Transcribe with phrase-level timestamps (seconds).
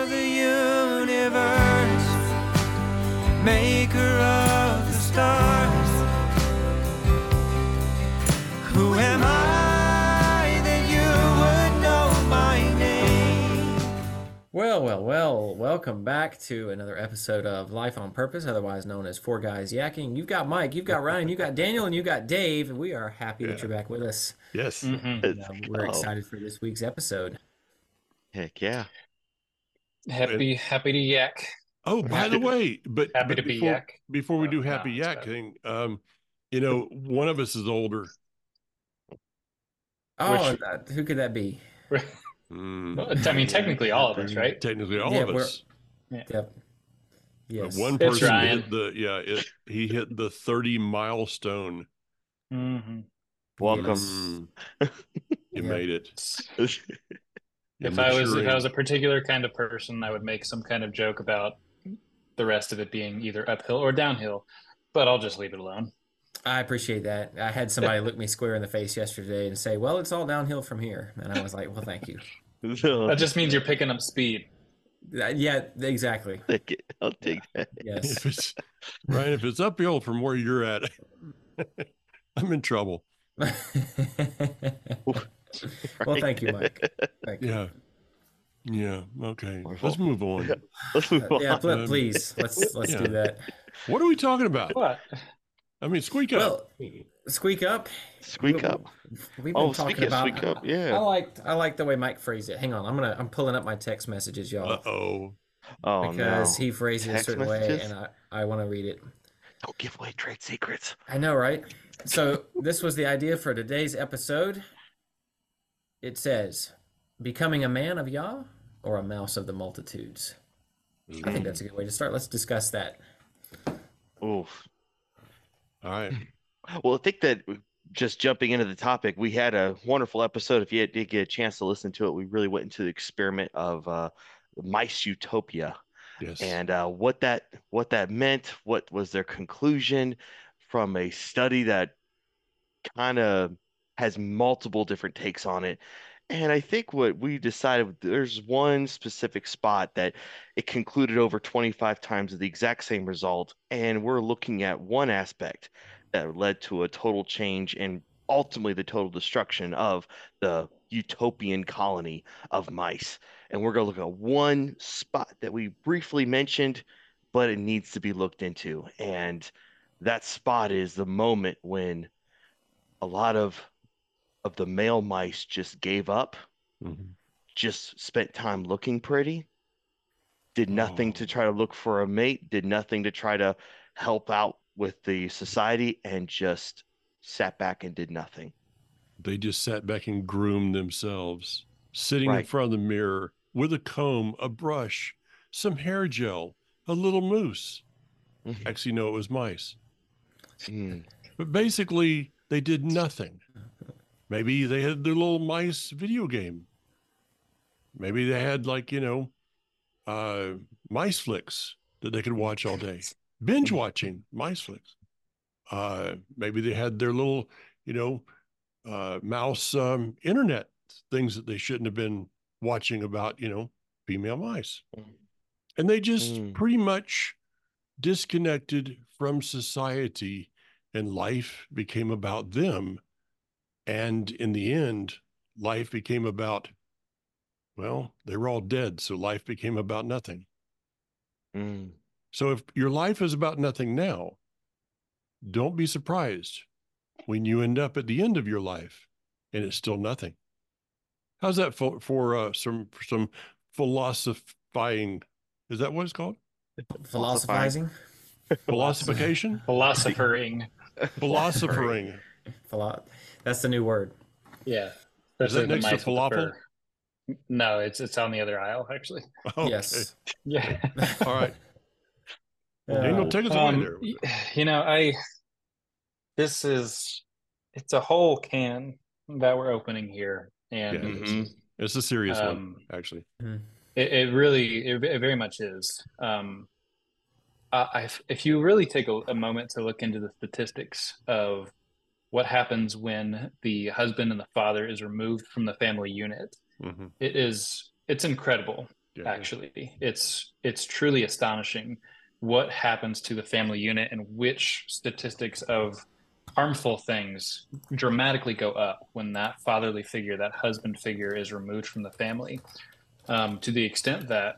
[0.00, 2.06] of the universe,
[3.44, 5.90] maker of the stars.
[8.72, 13.76] Who am I that you would know my name?
[14.52, 19.18] Well, well, well, welcome back to another episode of Life on Purpose, otherwise known as
[19.18, 20.16] Four Guys Yakking.
[20.16, 22.94] You've got Mike, you've got Ryan, you've got Daniel, and you've got Dave, and we
[22.94, 24.32] are happy that you're back with us.
[24.54, 24.82] Yes.
[24.82, 27.38] And, uh, we're excited for this week's episode.
[28.32, 28.84] Heck yeah.
[30.08, 31.46] Happy, happy to yak.
[31.84, 34.00] Oh, by the way, but, Happy but to be before, yak.
[34.10, 36.00] before we do happy it's yak thing, um,
[36.50, 38.06] you know, one of us is older.
[40.18, 41.60] Oh, Which- uh, who could that be?
[42.52, 44.60] Mm, I mean, technically all of us, right?
[44.60, 45.62] technically, all Yeah, of we're- us.
[46.10, 46.26] Yep.
[46.32, 46.52] But
[47.48, 47.76] Yes.
[47.78, 48.62] one It's person Ryan.
[48.62, 51.86] hit the yeah, it, he hit the thirty milestone.
[52.50, 53.02] hmm
[53.60, 53.94] Welcome.
[53.94, 54.48] Mm,
[54.80, 54.88] you
[55.52, 55.60] Yeah.
[55.62, 56.10] made it.
[57.80, 60.62] If I was if I was a particular kind of person, I would make some
[60.62, 61.54] kind of joke about
[62.36, 64.44] the rest of it being either uphill or downhill,
[64.92, 65.92] but I'll just leave it alone.
[66.44, 67.34] I appreciate that.
[67.38, 70.26] I had somebody look me square in the face yesterday and say, "Well, it's all
[70.26, 72.18] downhill from here," and I was like, "Well, thank you."
[72.62, 74.44] That just means you're picking up speed.
[75.18, 76.42] Uh, Yeah, exactly.
[76.48, 76.82] Take.
[77.00, 77.68] I'll take that.
[77.82, 78.16] Yes.
[78.18, 78.54] if it's
[79.08, 80.82] Ryan, if it's uphill from where you're at,
[82.36, 83.02] I'm in trouble.
[86.06, 86.80] well, thank you, Mike.
[87.24, 87.48] Thank you.
[87.48, 87.66] Yeah.
[88.64, 89.02] Yeah.
[89.22, 89.62] Okay.
[89.62, 89.88] Wonderful.
[89.88, 90.62] Let's move on.
[90.94, 91.40] Let's move on.
[91.42, 92.98] Yeah, Um, please let's let's yeah.
[92.98, 93.38] do that.
[93.86, 94.74] What are we talking about?
[94.76, 94.98] What?
[95.80, 96.40] I mean, squeak up.
[96.78, 96.92] Well,
[97.26, 97.88] squeak up.
[98.20, 98.84] Squeak up.
[99.38, 100.28] We've been Oh, talking about.
[100.28, 100.76] squeak up, Yeah.
[100.76, 100.98] I yeah.
[100.98, 102.58] liked I like the way Mike phrased it.
[102.58, 105.34] Hang on, I'm gonna I'm pulling up my text messages, y'all, Uh oh.
[105.84, 106.64] Oh because no.
[106.64, 108.98] he phrased it a Text certain way, and I I want to read it.
[109.64, 110.96] Don't give away trade secrets.
[111.08, 111.64] I know, right?
[112.04, 114.62] So this was the idea for today's episode.
[116.02, 116.72] It says,
[117.20, 118.44] "Becoming a man of Yah
[118.82, 120.34] or a mouse of the multitudes."
[121.24, 122.12] I think that's a good way to start.
[122.12, 122.98] Let's discuss that.
[124.24, 124.62] Oof.
[125.84, 126.12] All right.
[126.84, 127.42] Well, I think that
[127.90, 130.62] just jumping into the topic, we had a wonderful episode.
[130.62, 132.88] If you did get a chance to listen to it, we really went into the
[132.88, 134.10] experiment of uh,
[134.62, 135.74] mice utopia.
[136.20, 136.42] Yes.
[136.42, 140.14] and uh, what that what that meant, what was their conclusion
[140.68, 141.96] from a study that
[142.96, 143.56] kind of
[144.00, 145.78] has multiple different takes on it.
[146.28, 150.14] And I think what we decided there's one specific spot that
[150.56, 155.70] it concluded over 25 times the exact same result, and we're looking at one aspect
[156.12, 160.06] that led to a total change and ultimately the total destruction of
[160.40, 163.18] the utopian colony of mice
[163.50, 166.82] and we're going to look at one spot that we briefly mentioned,
[167.32, 168.86] but it needs to be looked into.
[168.98, 169.48] And
[170.00, 172.08] that spot is the moment when
[173.02, 173.60] a lot of
[174.44, 176.36] of the male mice just gave up,
[176.82, 177.14] Mhm.
[177.54, 179.46] just spent time looking pretty,
[180.54, 181.26] did nothing to Oh.
[181.26, 183.56] try to look for a mate, did nothing to try to
[183.94, 186.84] help out with the society, and just
[187.20, 188.52] sat back and did nothing.
[189.18, 193.78] They just sat back and groomed themselves, sitting in front of the mirror with a
[193.78, 195.14] comb, a brush,
[195.50, 197.82] some hair gel, a little moose.
[198.46, 198.64] Mhm.
[198.64, 199.76] Actually, no, it was mice.
[200.60, 201.04] Mm.
[201.36, 203.42] But basically, they did nothing.
[204.30, 206.66] Maybe they had their little mice video game.
[207.98, 209.30] Maybe they had like, you know,
[210.06, 210.52] uh
[210.88, 213.00] mice flicks that they could watch all day.
[213.44, 214.96] Binge watching mice flicks.
[215.70, 217.50] Uh maybe they had their little,
[217.84, 218.22] you know,
[218.88, 220.68] uh mouse um internet
[221.10, 222.26] things that they shouldn't have been
[222.62, 223.70] watching about, you know,
[224.06, 224.82] female mice.
[225.76, 226.54] And they just Mm.
[226.54, 227.34] pretty much
[227.98, 230.50] disconnected from society
[230.94, 233.00] and life became about them.
[233.90, 235.16] And in the end,
[235.58, 236.68] life became about,
[237.76, 239.00] well, they were all dead.
[239.00, 240.46] So life became about nothing.
[241.56, 241.90] Mm.
[242.30, 244.36] So if your life is about nothing now,
[245.50, 246.60] don't be surprised
[247.26, 249.08] when you end up at the end of your life
[249.52, 250.34] and it's still nothing.
[251.40, 253.28] How's that for, for uh, some for some
[253.72, 255.24] philosophizing?
[255.68, 256.36] Is that what it's called?
[257.08, 257.90] Philosophizing.
[258.68, 259.62] Philosophication?
[259.66, 260.68] Philosophering.
[261.18, 262.14] Philosophering.
[262.68, 263.02] Philo-
[263.44, 264.12] That's the new word.
[264.64, 264.90] Yeah.
[265.40, 266.52] Is that next to mice with the falafel?
[267.48, 269.22] No, it's it's on the other aisle actually.
[269.56, 269.70] Okay.
[269.70, 270.14] Yes.
[270.44, 270.78] Yeah.
[271.26, 271.54] All right.
[272.88, 273.96] Well, Daniel, take us away Um, there.
[274.54, 275.12] you know, I
[276.36, 277.22] this is
[277.74, 278.94] it's a whole can
[279.28, 281.00] that we're opening here, and Yeah.
[281.00, 281.48] Mhm.
[281.78, 283.24] It's a serious one, um, actually.
[283.96, 286.02] It, it really, it, it very much is.
[286.18, 286.68] Um,
[287.72, 291.70] I, I- if you really take a, a moment to look into the statistics of
[292.30, 297.10] what happens when the husband and the father is removed from the family unit, Mhm.
[297.20, 298.88] it is it's incredible.
[299.16, 299.28] Yeah.
[299.28, 301.98] actually it's it's truly astonishing
[302.38, 306.06] what happens to the family unit and which statistics of
[306.56, 312.02] harmful things dramatically go up when that fatherly figure that husband figure is removed from
[312.04, 312.60] the family
[313.28, 314.56] um, to the extent that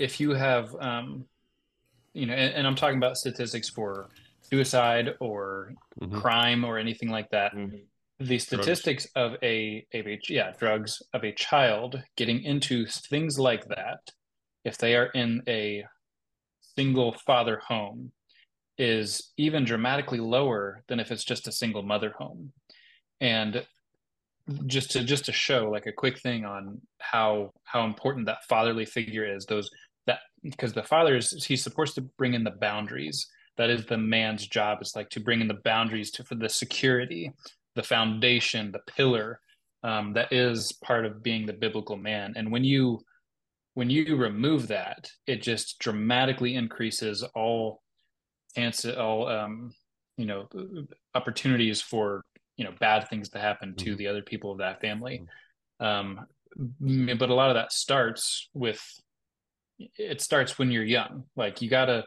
[0.00, 1.24] if you have um,
[2.14, 4.10] you know and, and i'm talking about statistics for
[4.48, 6.20] suicide or Mhm.
[6.20, 7.86] crime or anything like that Mhm.
[8.18, 13.66] the statistics of a, of a yeah drugs of a child getting into things like
[13.66, 14.00] that
[14.64, 15.84] if they are in a
[16.60, 18.12] single father home
[18.78, 22.52] is even dramatically lower than if it's just a single mother home
[23.20, 23.66] and
[24.66, 28.84] just to just to show like a quick thing on how how important that fatherly
[28.84, 29.68] figure is those
[30.06, 33.26] that because the father is he's supposed to bring in the boundaries
[33.56, 36.48] that is the man's job it's like to bring in the boundaries to for the
[36.48, 37.32] security
[37.74, 39.40] the foundation the pillar
[39.82, 42.32] um, that is part of being the biblical man.
[42.36, 43.00] And when you
[43.74, 47.82] when you remove that it just dramatically increases all
[48.56, 49.72] chance all um,
[50.16, 50.48] you know
[51.14, 52.24] opportunities for
[52.56, 53.96] you know bad things to happen to Mhm.
[53.98, 55.22] the other people of that family.
[55.78, 56.26] Um,
[56.58, 58.82] but a lot of that starts with
[59.98, 61.24] it starts when you're young.
[61.36, 62.06] Like you gotta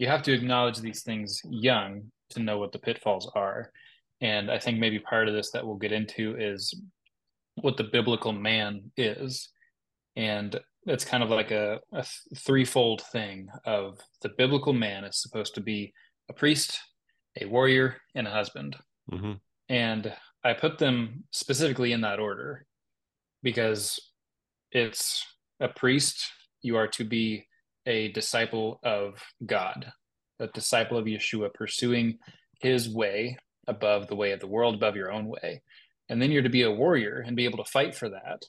[0.00, 3.70] you have to acknowledge these things young to know what the pitfalls are.
[4.22, 6.74] And i think maybe part of this that we'll get into is
[7.56, 9.50] what the biblical man is.
[10.16, 12.04] And it's kind of like a, a
[12.34, 15.92] threefold thing of the biblical man is supposed to be
[16.30, 16.80] a priest
[17.40, 18.76] a warrior and a husband.
[19.12, 19.40] Mhm.
[19.68, 22.64] and I put them specifically in that order
[23.42, 24.00] because
[24.72, 25.26] it's
[25.60, 26.16] a priest,
[26.62, 27.46] you are to be
[27.90, 29.92] a disciple of God,
[30.38, 32.18] a disciple of Yeshua, pursuing
[32.60, 35.60] his way above the way of the world, above your own way.
[36.08, 38.42] And then you're to be a warrior and be able to fight for that.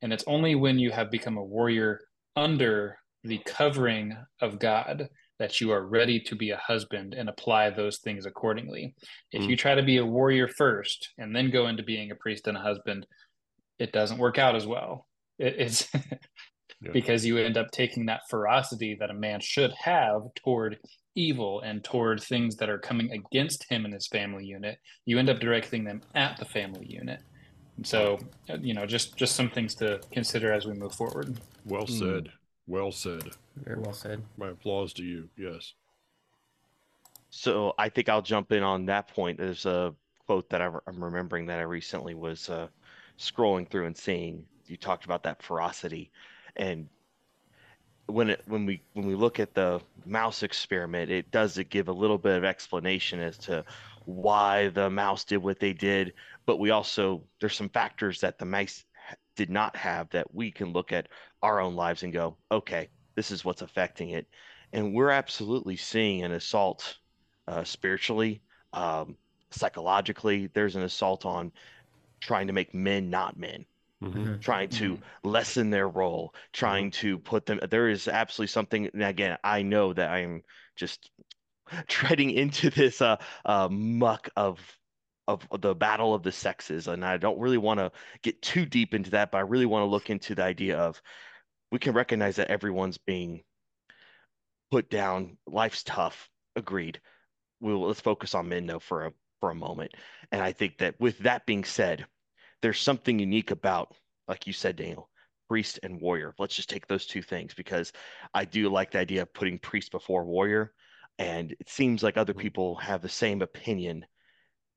[0.00, 2.00] And it's only when you have become a warrior
[2.36, 5.08] under the covering of God
[5.40, 8.94] that you are ready to be a husband and apply those things accordingly.
[9.32, 9.48] If Mm.
[9.48, 12.56] you try to be a warrior first and then go into being a priest and
[12.56, 13.06] a husband,
[13.80, 15.08] it doesn't work out as well.
[15.38, 15.88] It, it's
[16.84, 16.90] Yeah.
[16.92, 20.78] because you end up taking that ferocity that a man should have toward
[21.14, 24.78] evil and toward things that are coming against him and his family unit.
[25.06, 27.20] You end up directing them at the family unit.
[27.76, 28.18] And so,
[28.50, 31.38] uh, you know, just just some things to consider as we move forward.
[31.64, 31.98] Well Hmm.
[31.98, 32.32] said.
[32.66, 33.30] Well said.
[33.56, 34.22] Very well said.
[34.36, 35.28] My applause to you.
[35.36, 35.74] Yes.
[37.30, 39.38] So I think I'll jump in on that point.
[39.38, 39.94] There's a
[40.26, 42.68] quote that I, am remembering that I recently was uh,
[43.18, 44.44] scrolling through and seeing.
[44.66, 46.10] You talked about that ferocity,
[46.56, 46.88] and
[48.06, 51.88] when it when we when we look at the mouse experiment, it does it give
[51.88, 53.64] a little bit of explanation as to
[54.04, 56.12] why the mouse did what they did.
[56.46, 58.84] But we also there's some factors that the mice
[59.36, 61.08] did not have that we can look at
[61.42, 64.26] our own lives and go, okay, this is what's affecting it,
[64.72, 66.98] and we're absolutely seeing an assault
[67.48, 68.40] uh, spiritually,
[68.72, 69.16] um,
[69.50, 70.48] psychologically.
[70.52, 71.52] There's an assault on
[72.20, 73.64] trying to make men not men,
[74.04, 74.38] Mhm.
[74.38, 74.40] Mhm.
[74.40, 77.60] trying to lessen their role, trying to put them.
[77.70, 78.86] There is absolutely something.
[78.88, 80.42] And again, I know that I am
[80.76, 81.10] just
[81.88, 84.60] treading into this uh, uh, muck of
[85.28, 87.92] of the battle of the sexes, and I don't really want to
[88.22, 91.00] get too deep into that, but I really want to look into the idea of
[91.72, 93.44] we can recognize that everyone's being
[94.70, 95.38] put down.
[95.46, 96.28] Life's tough.
[96.56, 97.00] Agreed
[97.60, 99.92] we'll let's focus on men though for a for a moment.
[100.32, 102.06] And I think that with that being said,
[102.64, 103.94] there's something unique about,
[104.26, 105.10] like you said, Daniel,
[105.50, 106.34] priest and warrior.
[106.38, 107.92] Let's just take those two things because
[108.32, 110.72] I do like the idea of putting priest before warrior.
[111.18, 114.06] And it seems like other people have the same opinion.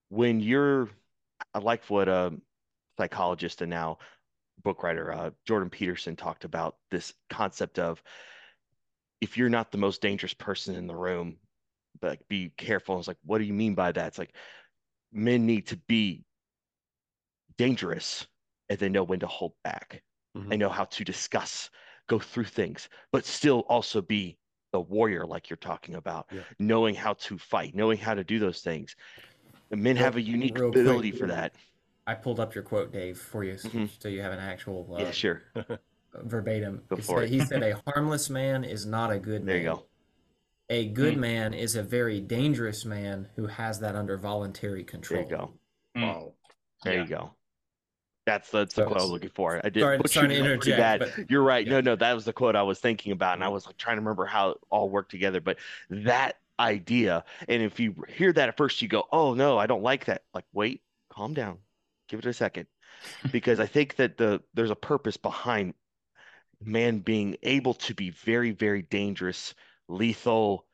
[0.10, 0.90] When you're,
[1.54, 2.34] I like what a
[2.98, 4.00] psychologist and now
[4.66, 8.04] book writer uh, Jordan Peterson talked about this concept of
[9.22, 11.38] if you're not the most dangerous person in the room,
[12.02, 13.00] like be careful.
[13.00, 14.08] It's like, what do you mean by that?
[14.08, 14.36] It's like
[15.14, 16.26] men need to be
[17.58, 18.28] dangerous
[18.70, 20.04] and they know when to hold back.
[20.36, 20.50] Mhm.
[20.50, 21.70] They know how to discuss,
[22.08, 24.38] go through things, but still also be
[24.72, 26.42] the warrior, like you're talking about, Yeah.
[26.60, 28.96] knowing how to fight, knowing how to do those things.
[29.72, 30.82] And men Real- have a unique real quick.
[30.86, 31.56] ability for that.
[32.06, 34.02] I pulled up your quote, Dave, for you, so- Mhm.
[34.02, 35.44] so you have an actual uh, Yeah, sure.
[36.14, 36.84] verbatim.
[36.88, 39.46] Go It for said- He said, "A harmless man is not a good man.
[39.46, 39.86] There you go.
[40.70, 41.20] A good Mm.
[41.20, 45.60] man is a very dangerous man who has that under voluntary control." There control."
[45.96, 46.08] you go.
[46.08, 46.14] Mm.
[46.14, 46.34] Wow.
[46.84, 47.02] There Yeah.
[47.04, 47.37] you go.
[48.28, 49.62] That's that's the quote I was looking for.
[49.64, 51.00] I did Sorry- sorry to interject, bad.
[51.00, 51.66] but- You're right.
[51.66, 51.72] yeah.
[51.76, 53.96] No, no, that was the quote I was thinking about, and I was like trying
[53.96, 55.40] to remember how it all worked together.
[55.40, 55.58] But
[55.90, 59.82] that idea, and if you hear that at first, you go, "Oh no, I don't
[59.82, 61.60] like that." Like, wait, calm down,
[62.10, 62.68] give it a second,
[63.32, 65.74] because I think that the there's a purpose behind
[66.60, 69.54] man being able to be very, very dangerous,
[69.88, 70.66] lethal,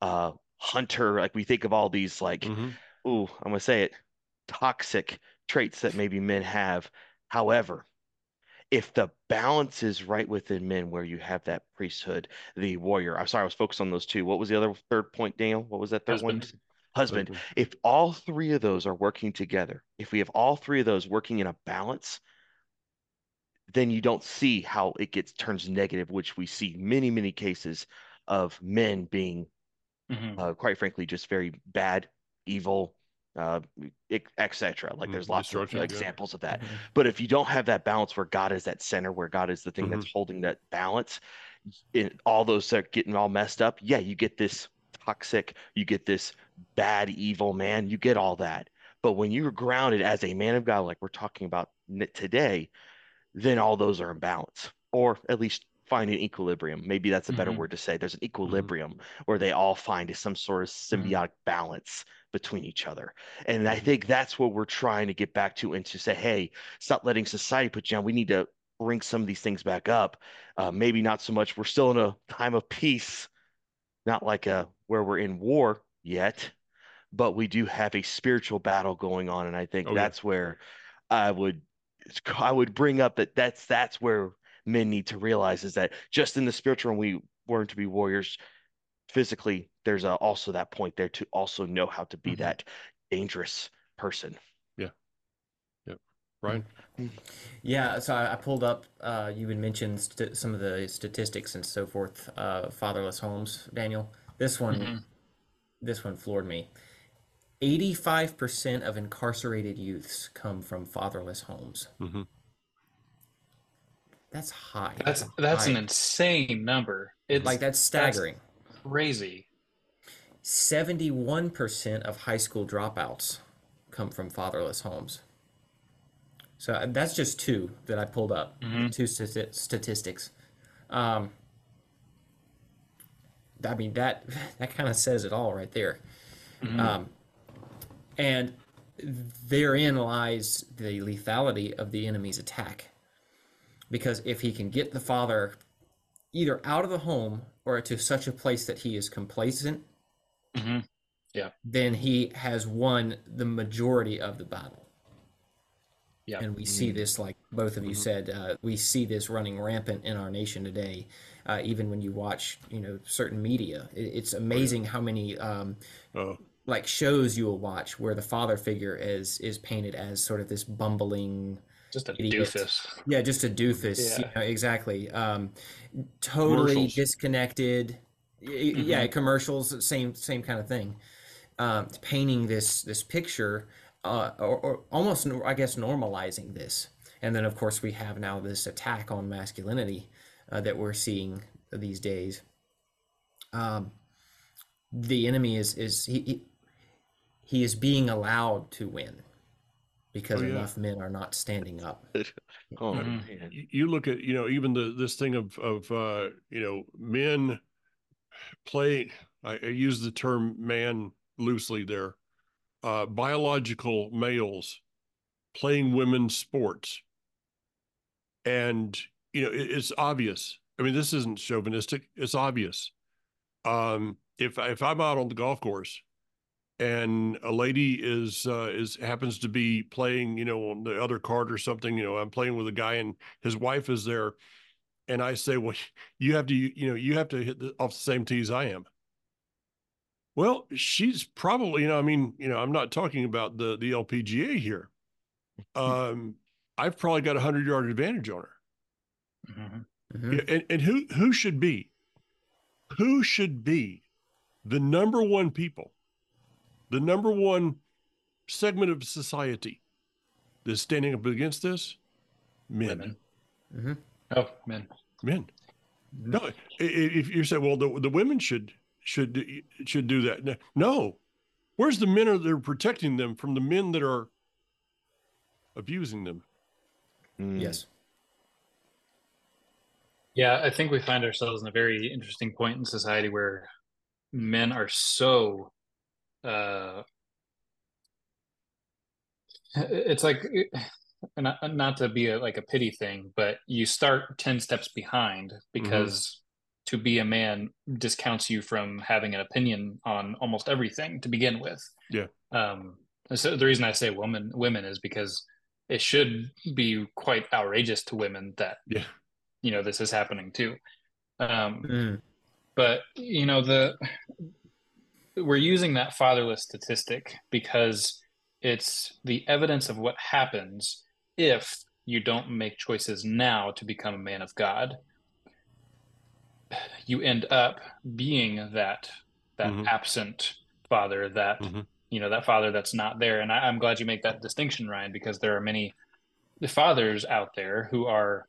[0.00, 1.18] uh, hunter.
[1.20, 2.72] Like we think of all these like, Mhm.
[3.08, 3.94] ooh, I'm gonna say it,
[4.46, 5.18] toxic
[5.50, 6.88] traits that maybe men have.
[7.28, 7.84] However,
[8.70, 13.18] if the balance is right within men, where you have that priesthood, the warrior.
[13.18, 14.24] I'm sorry, I was focused on those two.
[14.24, 15.64] What was the other third point, Daniel?
[15.64, 16.36] What was that third one?
[16.36, 16.60] Husband.
[16.94, 17.28] Husband.
[17.28, 17.44] Husband.
[17.56, 21.08] If all three of those are working together, if we have all three of those
[21.08, 22.20] working in a balance,
[23.74, 27.88] then you don't see how it gets turns negative, which we see many, many cases
[28.28, 29.46] of men being,
[30.10, 30.38] Mhm.
[30.38, 32.08] uh, quite frankly, just very bad,
[32.46, 32.94] evil,
[33.40, 33.60] uh,
[34.38, 34.94] etc.
[34.94, 35.82] Like there's lots of yeah.
[35.82, 36.60] examples of that.
[36.60, 36.66] Mhm.
[36.94, 39.62] But if you don't have that balance where God is that center, where God is
[39.62, 39.90] the thing Mhm.
[39.92, 41.20] that's holding that balance,
[41.94, 44.68] in all those are getting all messed up, yeah, you get this
[45.04, 46.32] toxic, you get this
[46.76, 48.68] bad, evil man, you get all that.
[49.02, 51.70] But when you're grounded as a man of God, like we're talking about
[52.14, 52.70] today,
[53.34, 56.82] then all those are in balance, or at least find an equilibrium.
[56.86, 57.52] Maybe that's a better Mhm.
[57.52, 57.98] word to say.
[57.98, 63.14] There's an equilibrium where they all find some sort of symbiotic balance between each other.
[63.46, 63.80] And I Mhm.
[63.80, 67.26] think that's what we're trying to get back to and to say, hey, stop letting
[67.26, 68.04] society put you down.
[68.04, 70.16] We need to bring some of these things back up.
[70.56, 71.56] Uh, maybe not so much.
[71.56, 73.28] We're still in a time of peace,
[74.06, 76.50] not like a where we're in war yet,
[77.12, 80.12] but we do have a spiritual battle going on, and I think Oh, yeah.
[80.12, 80.58] that's where
[81.10, 81.62] I would
[82.36, 84.32] I would bring up that that's that's where
[84.70, 87.86] men need to realize is that just in the spiritual, realm, we learn to be
[87.86, 88.38] warriors
[89.08, 89.70] physically.
[89.84, 92.38] There's a, also that point there to also know how to be Mhm.
[92.38, 92.64] that
[93.10, 94.38] dangerous person.
[94.76, 94.90] Yeah.
[95.86, 95.94] Yeah,
[96.42, 96.64] Ryan.
[97.62, 97.98] Yeah.
[97.98, 98.84] so I, I pulled up.
[99.00, 102.30] Uh, you had mentioned st- some of the statistics and so forth.
[102.36, 104.12] Uh, fatherless homes, Daniel.
[104.38, 105.04] This one, Mhm.
[105.82, 106.70] this one floored me.
[107.62, 111.88] Eighty-five percent of incarcerated youths come from fatherless homes.
[111.98, 112.22] hmm
[114.30, 114.94] That's high.
[115.04, 117.12] That's that's an insane number.
[117.28, 118.36] It's like that's staggering.
[118.82, 119.46] crazy.
[120.42, 123.38] Seventy-one percent of high school dropouts
[123.90, 125.20] come from fatherless homes.
[126.58, 128.60] So uh, that's just two that I pulled up.
[128.60, 128.92] Mhm.
[128.92, 130.30] Two stati- statistics.
[130.90, 131.30] Um,
[133.64, 134.24] I mean that
[134.58, 135.98] that kind of says it all right there.
[136.62, 136.78] Mhm.
[136.78, 137.08] Um,
[138.16, 138.54] and
[139.02, 142.86] therein lies the lethality of the enemy's attack.
[143.90, 145.54] Because if he can get the father
[146.32, 149.82] either out of the home or to such a place that he is complacent,
[150.54, 150.84] Mhm.
[151.64, 154.86] then he has won the majority of the battle.
[156.26, 156.40] Yeah.
[156.40, 160.04] And we see this, like both of you said, uh, we see this running rampant
[160.04, 161.08] in our nation today.
[161.46, 165.76] Uh, even when you watch, you know, certain media, it, it's amazing how many um,
[166.14, 170.40] Oh, like shows you will watch where the father figure is is painted as sort
[170.40, 171.58] of this bumbling,
[171.92, 172.48] Just a Idiot.
[172.48, 172.86] doofus.
[173.06, 174.18] yeah, just a doofus.
[174.18, 175.10] You know, exactly.
[175.10, 175.50] Um,
[176.20, 177.98] totally disconnected.
[178.42, 180.96] Y- Yeah, commercials, same same kind of thing.
[181.58, 183.68] Um, painting this this picture,
[184.04, 186.88] uh, or, or almost, I guess, normalizing this.
[187.22, 190.08] And then, of course, we have now this attack on masculinity
[190.50, 192.42] uh, that we're seeing these days.
[193.52, 193.92] Um,
[194.92, 196.42] the enemy is is he, he
[197.42, 199.22] he is being allowed to win
[200.12, 200.50] because Oh, yeah.
[200.50, 202.06] enough men are not standing up.
[202.78, 203.26] Oh Mhm.
[203.40, 203.50] man.
[203.52, 206.84] you, you look at you know even the this thing of of uh, you know
[206.96, 207.60] men
[208.64, 209.10] play.
[209.42, 212.14] I, I use the term man loosely there.
[212.82, 214.80] Uh, biological males
[215.54, 217.02] playing women's sports,
[218.44, 218.98] and
[219.32, 220.58] you know it, it's obvious.
[220.78, 222.08] I mean, this isn't chauvinistic.
[222.16, 222.92] It's obvious.
[223.64, 226.00] Um, if if I'm out on the golf course
[226.80, 231.18] and a lady is uh, is happens to be playing, you know, on the other
[231.18, 234.32] card or something, you know, I'm playing with a guy and his wife is there,
[235.06, 235.76] and I say, well,
[236.18, 238.40] you have to, you, you know, you have to hit the, off the same tee
[238.40, 238.86] as I am.
[240.34, 243.92] Well, she's probably, you know, I mean, you know, I'm not talking about the the
[243.92, 244.88] LPGA here.
[245.74, 246.36] Um,
[246.78, 248.50] I've probably got a hundred yard advantage on her.
[249.50, 249.84] Mhm.
[250.16, 250.32] Mhm.
[250.32, 251.90] Yeah, and, and who who should be
[252.96, 254.02] who should be
[254.64, 255.92] the number one people
[256.90, 257.76] the number one
[258.48, 259.80] segment of society
[260.64, 261.96] that's standing up against this
[262.68, 263.16] men Women.
[263.74, 263.96] Mhm.
[264.36, 264.86] Oh men.
[265.22, 265.46] men
[266.24, 266.50] no i-
[266.82, 269.44] i- if you say well the, the women should should
[269.86, 271.18] should do that No- no
[271.76, 274.28] where's the men that are protecting them from the men that are
[275.76, 276.42] abusing them
[277.38, 277.58] Mm.
[277.58, 277.86] Yes.
[280.34, 283.66] Yeah, I think we find ourselves in a very interesting point in society where
[284.32, 285.72] men are so
[286.44, 287.02] uh
[289.74, 290.42] it's like
[291.36, 295.52] not, not to be a, like a pity thing, but you start 10 steps behind
[295.72, 296.40] because
[296.86, 297.68] to be a man
[297.98, 301.80] discounts you from having an opinion on almost everything to begin with.
[302.10, 302.26] Yeah.
[302.52, 302.96] Um,
[303.34, 305.44] so the reason I say women, women is because
[305.88, 309.04] it should be quite outrageous to women that, Yeah.
[309.62, 310.74] you know, this is happening too.
[311.38, 312.22] Um, Mm.
[312.74, 313.96] but you know the
[315.36, 318.20] we're using that fatherless statistic because
[318.60, 321.02] it's the evidence of what happens
[321.36, 324.96] if you don't make choices now to become a man of god
[327.06, 327.80] you end up
[328.16, 329.10] being that
[329.56, 329.86] that Mhm.
[329.86, 330.54] absent
[330.88, 331.86] father that Mhm.
[332.10, 334.88] you know that father that's not there and I, i'm glad you make that distinction
[334.88, 335.94] ryan because there are many
[336.66, 338.46] fathers out there who are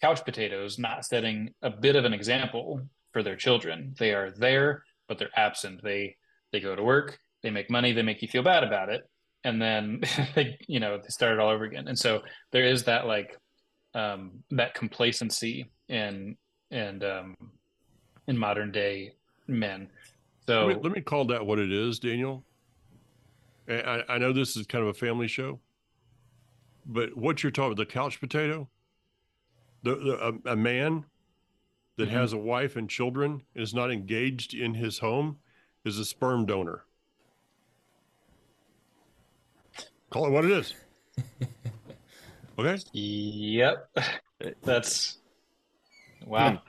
[0.00, 4.84] couch potatoes not setting a bit of an example for their children they are there
[5.08, 5.80] but they're absent.
[5.82, 6.16] They
[6.52, 9.02] they go to work they make money they make you feel bad about it.
[9.44, 10.00] And then
[10.34, 11.88] they you know they start it all over again.
[11.88, 13.36] And so there is that like
[13.94, 16.36] um that complacency in
[16.70, 17.36] and um
[18.26, 19.12] in modern day
[19.46, 19.88] men.
[20.46, 22.44] So Let me, let me call that what it is, Daniel.
[23.68, 25.60] I, I know this is kind of a family show,
[26.84, 28.68] but what you're talking about, the couch potato,
[29.84, 31.04] the, the a, a man
[32.02, 32.18] that Mhm.
[32.20, 35.38] has a wife and children and is not engaged in his home
[35.84, 36.84] is a sperm donor.
[40.10, 40.74] Call it what it is.
[42.58, 42.76] Okay.
[42.92, 43.88] yep
[44.62, 45.18] that's
[46.26, 46.60] wow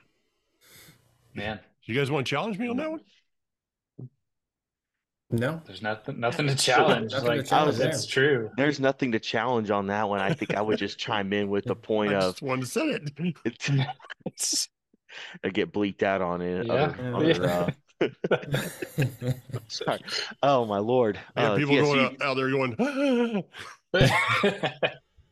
[1.34, 3.02] man You guys want to challenge me on that one?
[5.30, 5.62] No.
[5.66, 8.28] there's nothing nothing to challenge Nothing to challenge that's there.
[8.40, 10.22] true There's nothing to challenge on that one.
[10.22, 12.68] I think I would just chime in with the point I of just wanted to
[12.72, 13.00] say
[13.46, 14.70] it.
[15.14, 16.66] It's, It's- I get bleaked out on it.
[16.68, 16.74] Yeah.
[17.14, 17.70] Other, other, uh,
[19.68, 20.02] sorry.
[20.42, 21.20] Oh my lord.
[21.36, 23.44] I got Uh, people yes, going you- out, out there going,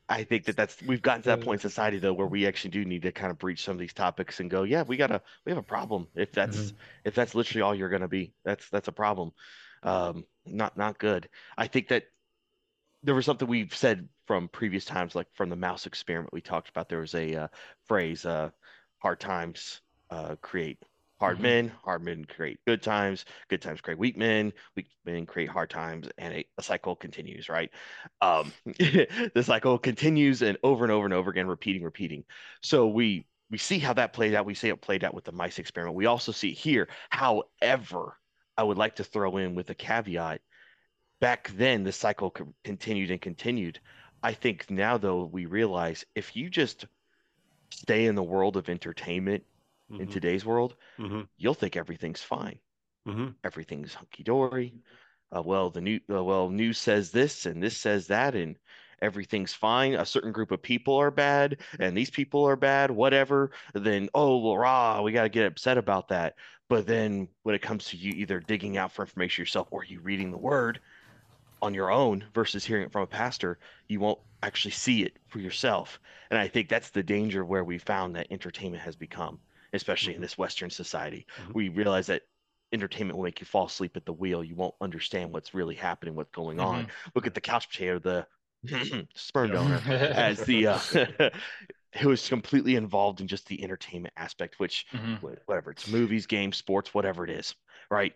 [0.10, 2.72] I think that that's we've gotten to that point in society though where we actually
[2.72, 5.22] do need to kind of breach some of these topics and go, yeah, we gotta
[5.46, 6.08] we have a problem.
[6.16, 6.74] If that's
[7.06, 9.32] if that's literally all you're gonna be, that's that's a problem.
[9.84, 11.30] Um, not not good.
[11.58, 12.04] I think that
[13.04, 16.70] there was something we've said from previous times, like from the mouse experiment we talked
[16.70, 16.89] about.
[16.89, 17.48] There was a uh,
[17.88, 18.50] phrase, uh,
[19.02, 20.80] "Hard times uh, create
[21.20, 21.42] hard Mhm.
[21.42, 25.70] men, hard men create good times, good times create weak men, weak men create hard
[25.70, 27.72] times, and a, a cycle continues." Right?
[28.22, 32.26] Um, the cycle continues and over and over and over again, repeating, repeating.
[32.62, 34.46] So we we see how that played out.
[34.46, 35.96] We see it played out with the mice experiment.
[35.96, 36.88] We also see here.
[37.10, 38.18] However,
[38.58, 40.42] I would like to throw in with a caveat.
[41.22, 42.32] Back then, the cycle
[42.64, 43.80] continued and continued.
[44.24, 46.86] I think now, though, we realize if you just
[47.71, 49.45] stay in the world of entertainment
[49.97, 52.60] in Mhm, today's world, mhm, you'll think everything's fine.
[53.05, 53.36] mhm.
[53.43, 54.75] Everything's hunky dory.
[55.36, 58.60] Uh, well, the new uh, well news says this and this says that, and
[59.01, 59.93] everything's fine.
[59.95, 62.91] A certain group of people are bad, and these people are bad.
[62.91, 63.51] Whatever.
[63.73, 66.38] Then oh, well, rah, we got to get upset about that.
[66.69, 70.01] But then when it comes to you either digging out for information yourself or you
[70.01, 70.81] reading the word
[71.62, 75.39] on your own versus hearing it from a pastor, you won't actually see it for
[75.39, 76.00] yourself.
[76.30, 79.39] And I think that's the danger where we found that entertainment has become,
[79.74, 80.21] especially in Mhm.
[80.21, 81.28] this Western society.
[81.38, 81.54] Mhm.
[81.54, 82.24] We realize that
[82.74, 84.43] entertainment will make you fall asleep at the wheel.
[84.43, 86.88] You won't understand what's really happening, what's going on.
[87.15, 88.28] Look at the couch potato, the
[89.15, 90.80] sperm donor, as the uh,
[92.00, 95.17] who is completely involved in just the entertainment aspect, which Mhm.
[95.45, 97.56] whatever it's movies, games, sports, whatever it is,
[97.89, 98.13] right?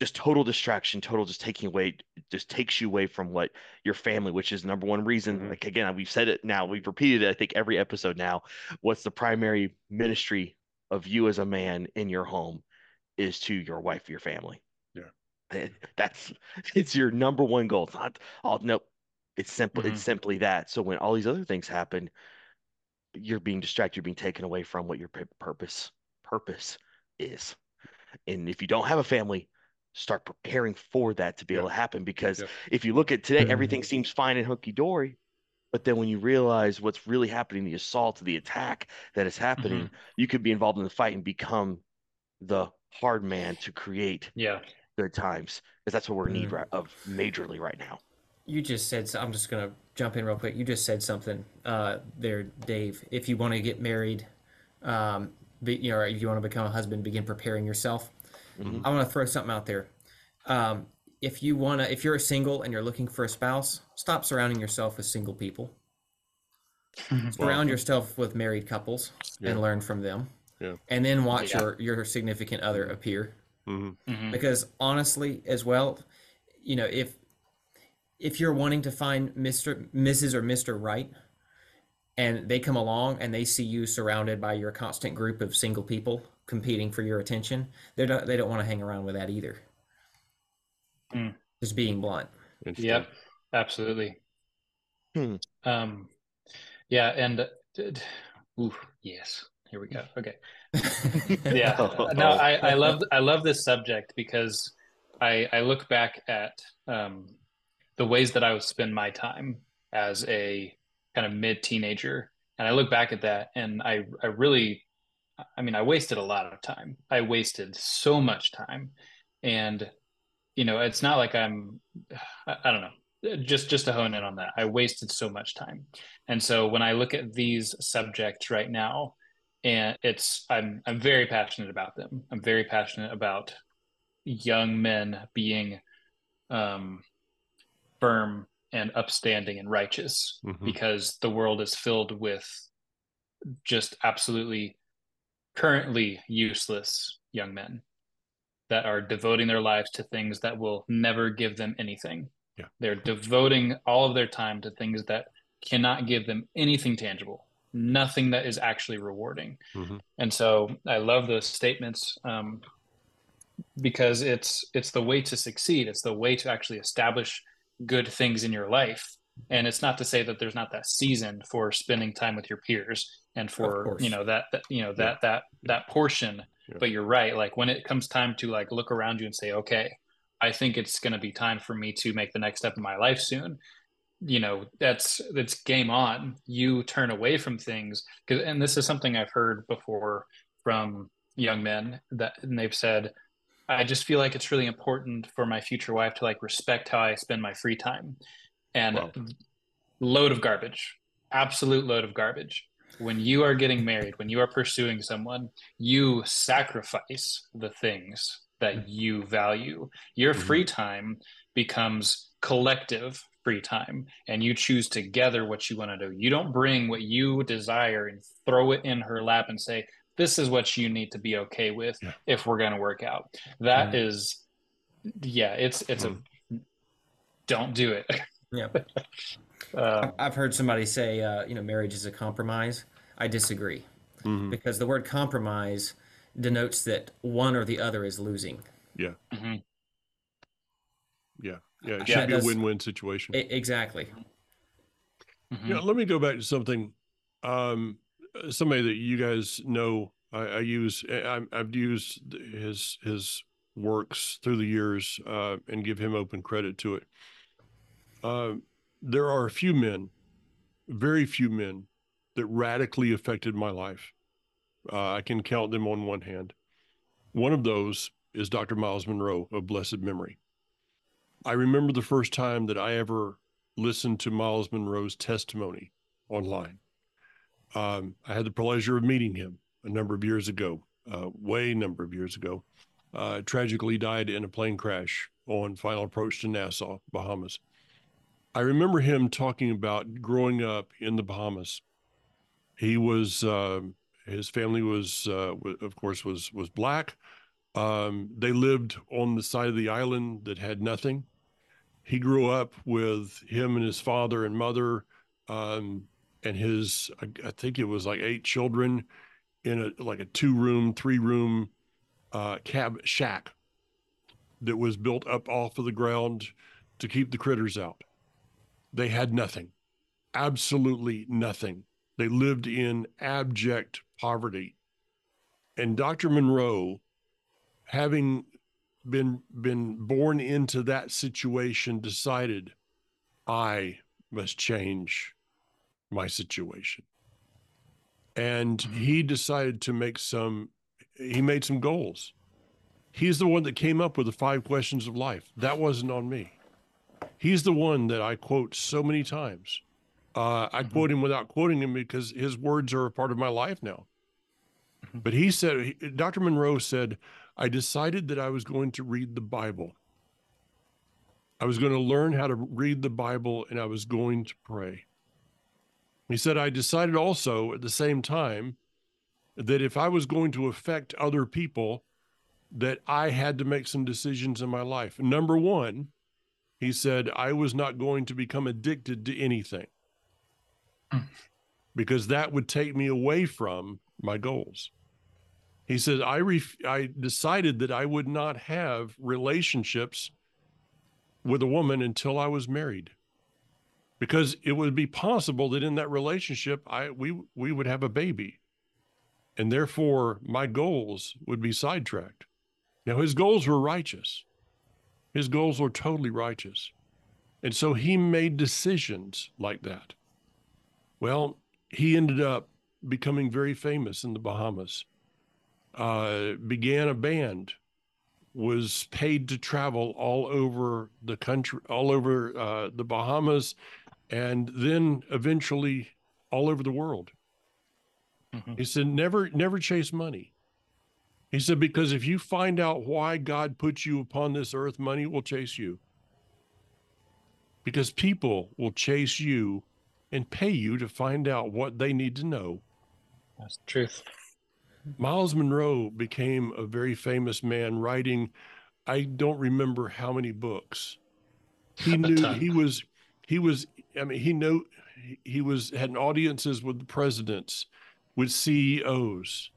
[0.00, 1.96] Just total distraction, total just taking away,
[2.30, 3.50] just takes you away from what
[3.84, 5.40] your family, which is number one reason.
[5.40, 5.48] Mhm.
[5.50, 8.42] Like again, we've said it now, we've repeated it, I think every episode now.
[8.80, 10.56] What's the primary ministry
[10.90, 12.62] of you as a man in your home
[13.16, 14.62] is to your wife, your family.
[14.94, 15.10] Yeah.
[15.96, 16.32] That's
[16.74, 17.84] it's your number one goal.
[17.84, 18.86] It's not oh nope.
[19.36, 19.92] It's simple, Mhm.
[19.92, 20.70] it's simply that.
[20.70, 22.10] So when all these other things happen,
[23.14, 25.92] you're being distracted, you're being taken away from what your purpose
[26.24, 26.78] purpose
[27.18, 27.56] is.
[28.26, 29.48] And if you don't have a family,
[29.92, 32.04] start preparing for that to be able to happen.
[32.04, 32.48] Because Yep.
[32.70, 33.50] if you look at today, Mhm.
[33.50, 35.18] everything seems fine and hunky dory.
[35.72, 39.90] But then when you realize what's really happening, the assault, the attack that is happening,
[40.16, 41.78] you could be involved in the fight and become
[42.42, 44.60] the hard man to create yeah
[44.98, 45.62] good times.
[45.84, 46.52] Because that's what we're in need Mm.
[46.52, 47.98] right, of majorly right now.
[48.44, 50.56] You just said, so I'm just going to jump in real quick.
[50.56, 53.02] You just said something uh, there, Dave.
[53.10, 54.26] If you want to get married,
[54.82, 55.30] um,
[55.62, 58.10] be, you know, if you want to become a husband, begin preparing yourself.
[58.62, 58.82] Mhm.
[58.84, 59.88] I want to throw something out there.
[60.46, 60.86] Um,
[61.20, 64.24] if you want to, if you're a single and you're looking for a spouse, stop
[64.24, 65.74] surrounding yourself with single people.
[67.30, 69.50] Surround yourself with married couples Yeah.
[69.50, 70.28] and learn from them.
[70.60, 70.76] Yeah.
[70.88, 71.60] And then watch Yeah.
[71.60, 73.34] your, your significant other appear
[73.66, 73.96] Mhm.
[74.08, 74.30] Mhm.
[74.32, 75.98] because honestly as well
[76.64, 77.16] you know if
[78.18, 79.88] if you're wanting to find Mr.
[79.92, 80.34] Mrs.
[80.34, 80.76] or Mr.
[80.80, 81.10] Right
[82.16, 85.82] and they come along and they see you surrounded by your constant group of single
[85.84, 89.30] people competing for your attention, they don't they don't want to hang around with that
[89.30, 89.56] either.
[91.14, 91.34] Mm.
[91.62, 92.28] Just being blunt.
[92.66, 92.90] Interesting.
[92.90, 93.08] Yep,
[93.54, 94.20] absolutely.
[95.14, 95.36] Hmm.
[95.64, 96.10] Um,
[96.90, 98.00] yeah, and uh, d- d-
[98.60, 100.02] ooh, yes, here we go.
[100.18, 100.34] Okay,
[101.46, 101.74] yeah.
[102.14, 102.32] No.
[102.32, 104.74] I, I love I love this subject because
[105.22, 107.28] I I look back at um,
[107.96, 109.56] the ways that I would spend my time
[109.90, 110.76] as a
[111.14, 114.82] kind of mid teenager, and I look back at that, and I I really,
[115.56, 116.96] I mean, I wasted a lot of time.
[117.10, 118.90] I wasted so much time,
[119.42, 119.90] and
[120.56, 121.80] you know, it's not like I'm,
[122.46, 123.36] I, I don't know.
[123.44, 125.86] Just just to hone in on that, I wasted so much time,
[126.28, 129.14] and so when I look at these subjects right now,
[129.64, 132.24] and it's I'm I'm very passionate about them.
[132.32, 133.54] I'm very passionate about
[134.24, 135.80] young men being
[136.50, 137.02] um,
[138.00, 140.64] firm and upstanding and righteous Mhm.
[140.64, 142.44] because the world is filled with
[143.64, 144.76] just absolutely
[145.54, 147.82] currently useless young men
[148.68, 152.28] that are devoting their lives to things that will never give them anything.
[152.56, 152.66] Yeah.
[152.80, 155.26] They're devoting all of their time to things that
[155.66, 159.58] cannot give them anything tangible, nothing that is actually rewarding.
[159.74, 160.00] Mhm.
[160.18, 162.62] And so I love those statements um,
[163.80, 165.88] because it's it's the way to succeed.
[165.88, 167.42] It's the way to actually establish
[167.84, 169.16] good things in your life.
[169.50, 172.58] And it's not to say that there's not that season for spending time with your
[172.58, 176.42] peers and for you know that, that you know that that that portion.
[176.68, 176.76] Yeah.
[176.78, 177.36] But you're right.
[177.36, 179.90] Like when it comes time to like look around you and say, okay,
[180.40, 182.82] I think it's going to be time for me to make the next step in
[182.82, 183.58] my life soon.
[184.20, 186.36] You know, that's that's game on.
[186.46, 190.26] You turn away from things because, and this is something I've heard before
[190.62, 193.12] from young men that and they've said,
[193.68, 197.00] I just feel like it's really important for my future wife to like respect how
[197.00, 198.16] I spend my free time.
[198.74, 199.10] And Wow.
[200.00, 200.96] load of garbage,
[201.32, 202.68] absolute load of garbage.
[202.98, 208.88] When you are getting married, when you are pursuing someone, you sacrifice the things that
[208.88, 209.88] you value.
[210.14, 210.42] Your Mhm.
[210.46, 211.20] free time
[211.54, 216.14] becomes collective free time, and you choose together what you want to do.
[216.16, 220.38] You don't bring what you desire and throw it in her lap and say, This
[220.38, 222.12] is what you need to be okay with Yeah.
[222.26, 223.34] if we're going to work out.
[223.60, 224.06] That Mhm.
[224.06, 224.44] is,
[225.22, 226.18] yeah, it's, it's a,
[227.46, 228.06] don't do it.
[228.52, 228.68] Yeah.
[229.74, 232.84] Uh, I've- I've heard somebody say, uh, you know, marriage is a compromise.
[233.18, 233.84] I disagree
[234.24, 234.50] Mhm.
[234.50, 235.94] because the word compromise
[236.38, 238.62] denotes that one or the other is losing.
[238.96, 239.14] Yeah.
[239.32, 239.62] mhm.
[241.40, 241.58] Yeah.
[241.82, 241.94] Yeah.
[241.94, 243.34] It Yeah, should it be a win-win situation.
[243.34, 244.06] E- exactly.
[245.52, 245.68] Mhm.
[245.68, 246.92] Yeah, let me go back to something.
[247.42, 247.98] Um,
[248.50, 251.04] somebody that you guys know, I, I use.
[251.10, 256.78] I, I've used his his works through the years, uh, and give him open credit
[256.78, 257.06] to it.
[258.22, 258.54] Uh,
[259.00, 260.10] there are a few men,
[260.88, 261.86] very few men,
[262.36, 264.12] that radically affected my life.
[264.90, 266.54] Uh, I can count them on one hand.
[267.32, 268.74] One of those is Dr.
[268.74, 270.38] Myles Munroe of blessed memory.
[271.44, 273.38] I remember the first time that I ever
[273.76, 275.92] listened to Myles Munroe's testimony
[276.28, 276.78] online.
[277.74, 281.74] Um, I had the pleasure of meeting him a number of years ago, uh, way
[281.74, 282.62] number of years ago.
[283.14, 287.58] Uh, tragically died in a plane crash on final approach to Nassau, Bahamas.
[288.54, 291.80] I remember him talking about growing up in the Bahamas.
[292.76, 293.94] He was um
[294.26, 297.16] his family was uh, w- of course was was black.
[297.74, 301.24] Um, they lived on the side of the island that had nothing
[302.04, 305.04] he grew up with him and his father and mother
[305.48, 306.04] um,
[306.42, 309.04] and his I, I think it was like eight children
[309.64, 311.70] in a like a two room three room
[312.32, 313.52] uh, cab shack
[314.62, 316.48] that was built up off of the ground
[316.98, 318.02] to keep the critters out
[318.92, 319.68] they had nothing.
[320.34, 321.84] Absolutely nothing.
[322.18, 324.76] They lived in abject poverty.
[325.76, 327.00] And dr munroe
[327.84, 328.44] having
[329.08, 332.72] been been born into that situation decided
[333.46, 333.98] i
[334.30, 335.34] must change
[336.10, 337.04] my situation.
[338.36, 340.68] And he decided to make some
[341.14, 342.32] he made some goals.
[343.10, 345.52] He's the one that came up with the five questions of life.
[345.56, 346.52] That wasn't on me
[347.42, 349.80] he's the one that i quote so many times
[350.34, 353.48] uh, i quote him without quoting him because his words are a part of my
[353.48, 354.06] life now
[355.12, 357.18] but he said he, dr munroe said
[357.56, 359.92] I decided that I was going to read the Bible.
[361.60, 364.54] I was going to learn how to read the Bible and I was going to
[364.64, 365.04] pray.
[366.28, 368.76] He said, I decided also at the same time
[369.56, 372.04] that if I was going to affect other people,
[372.72, 375.18] that I had to make some decisions in my life.
[375.18, 376.08] Number one,
[376.82, 379.86] He said, I was not going to become addicted to anything
[381.12, 381.28] Mm.
[381.94, 384.90] because that would take me away from my goals.
[385.84, 390.32] He said, I, ref- I decided that I would not have relationships
[391.44, 393.10] with a woman until I was married
[394.18, 398.08] because it would be possible that in that relationship I we we would have a
[398.08, 398.58] baby
[399.56, 402.46] and therefore my goals would be sidetracked.
[403.06, 404.44] Now his goals were righteous.
[405.34, 406.92] His goals were totally righteous.
[407.62, 410.14] And so he made decisions like that.
[411.20, 411.58] Well,
[411.90, 412.68] he ended up
[413.08, 415.04] becoming very famous in the Bahamas.
[415.94, 417.72] Uh, began a band,
[418.54, 423.74] was paid to travel all over the country, all over uh, the Bahamas,
[424.30, 426.08] and then eventually
[426.50, 427.30] all over the world.
[428.54, 428.78] Mhm.
[428.78, 430.51] He said, never, never chase money.
[431.52, 435.26] He said, because if you find out why God put you upon this earth, money
[435.26, 435.98] will chase you.
[437.84, 439.82] Because people will chase you
[440.32, 442.80] and pay you to find out what they need to know.
[443.58, 444.22] That's the truth.
[445.18, 448.50] Myles Munroe became a very famous man writing,
[449.06, 451.18] I don't remember how many books.
[451.96, 453.04] He knew he was,
[453.46, 453.86] he was,
[454.18, 454.86] I mean, he knew
[455.44, 457.86] he was, had audiences with the presidents,
[458.36, 459.70] with CEOs,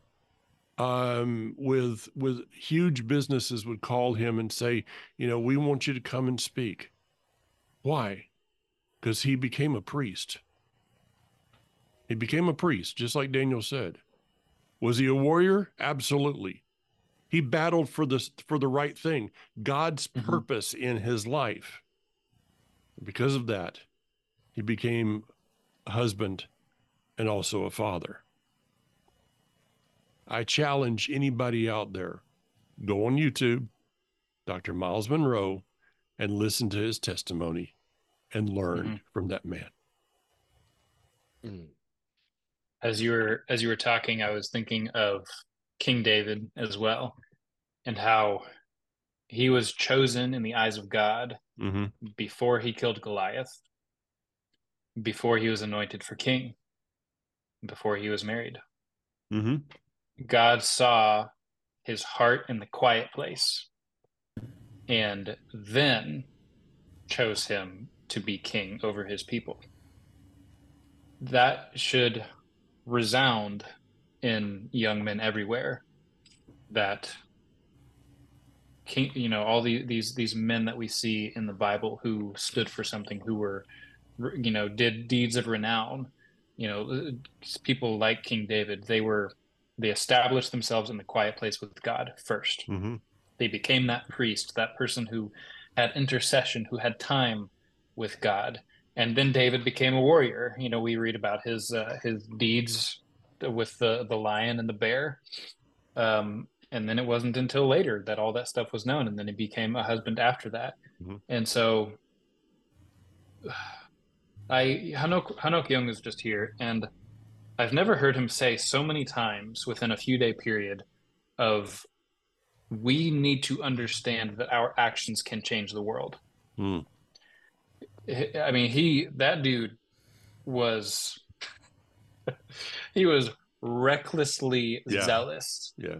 [0.78, 4.86] um, with, with huge businesses would call him and say,
[5.18, 6.92] you know, we want you to come and speak.
[7.82, 8.26] Why?
[9.00, 10.40] Because he became a priest.
[12.08, 14.00] He became a priest, just like Daniel said.
[14.80, 15.72] Was he a warrior?
[15.80, 16.64] Absolutely.
[17.28, 19.32] He battled for this for the right thing,
[19.64, 20.24] God's Mhm.
[20.26, 21.82] purpose in his life.
[23.02, 23.82] Because of that,
[24.52, 25.26] he became
[25.86, 26.48] a husband
[27.18, 28.25] and also a father.
[30.28, 32.22] I challenge anybody out there
[32.84, 33.68] go on YouTube,
[34.46, 34.74] Dr.
[34.74, 35.64] Myles Munroe,
[36.20, 37.76] and listen to his testimony
[38.34, 39.70] and learn from that man.
[41.46, 41.68] Mm.
[42.82, 45.26] As you were as you were talking, I was thinking of
[45.80, 47.16] King David as well,
[47.86, 48.42] and how
[49.28, 51.86] he was chosen in the eyes of God Mm-hmm.
[52.18, 53.62] before he killed Goliath,
[55.02, 56.54] before he was anointed for king,
[57.66, 58.58] before he was married.
[59.32, 59.56] Mm-hmm.
[60.26, 61.28] God saw
[61.84, 63.68] his heart in the quiet place
[64.88, 66.24] and then
[67.08, 69.60] chose him to be king over his people.
[71.22, 72.26] That should
[72.86, 73.66] resound
[74.22, 75.84] in young men everywhere
[76.72, 77.16] that
[78.86, 82.34] king you know all the, these these men that we see in the bible who
[82.36, 83.66] stood for something who were
[84.36, 86.08] you know did deeds of renown
[86.58, 87.12] you know
[87.64, 89.32] people like king david they were
[89.78, 92.66] they established themselves in the quiet place with god first.
[92.68, 92.96] Mm-hmm.
[93.38, 95.32] they became that priest that person who
[95.78, 97.50] had intercession who had time
[97.96, 98.62] with god.
[98.96, 100.56] And then david became a warrior.
[100.58, 103.02] You know we read about his uh, his deeds
[103.42, 105.20] with the the lion and the bear.
[105.96, 109.28] Um and then it wasn't until later that all that stuff was known and then
[109.28, 110.74] he became a husband after that.
[111.04, 111.20] Mhm.
[111.30, 111.92] and so
[114.50, 116.88] i hanok hanok young is just here and
[117.58, 120.84] i've never heard him say so many times within a few day period
[121.38, 121.86] of
[122.70, 126.18] we need to understand that our actions can change the world
[126.58, 126.86] Mm.
[128.36, 129.78] I mean, he that dude
[130.46, 131.20] was
[132.94, 133.30] he was
[133.62, 135.02] recklessly Yeah.
[135.06, 135.98] zealous Yeah.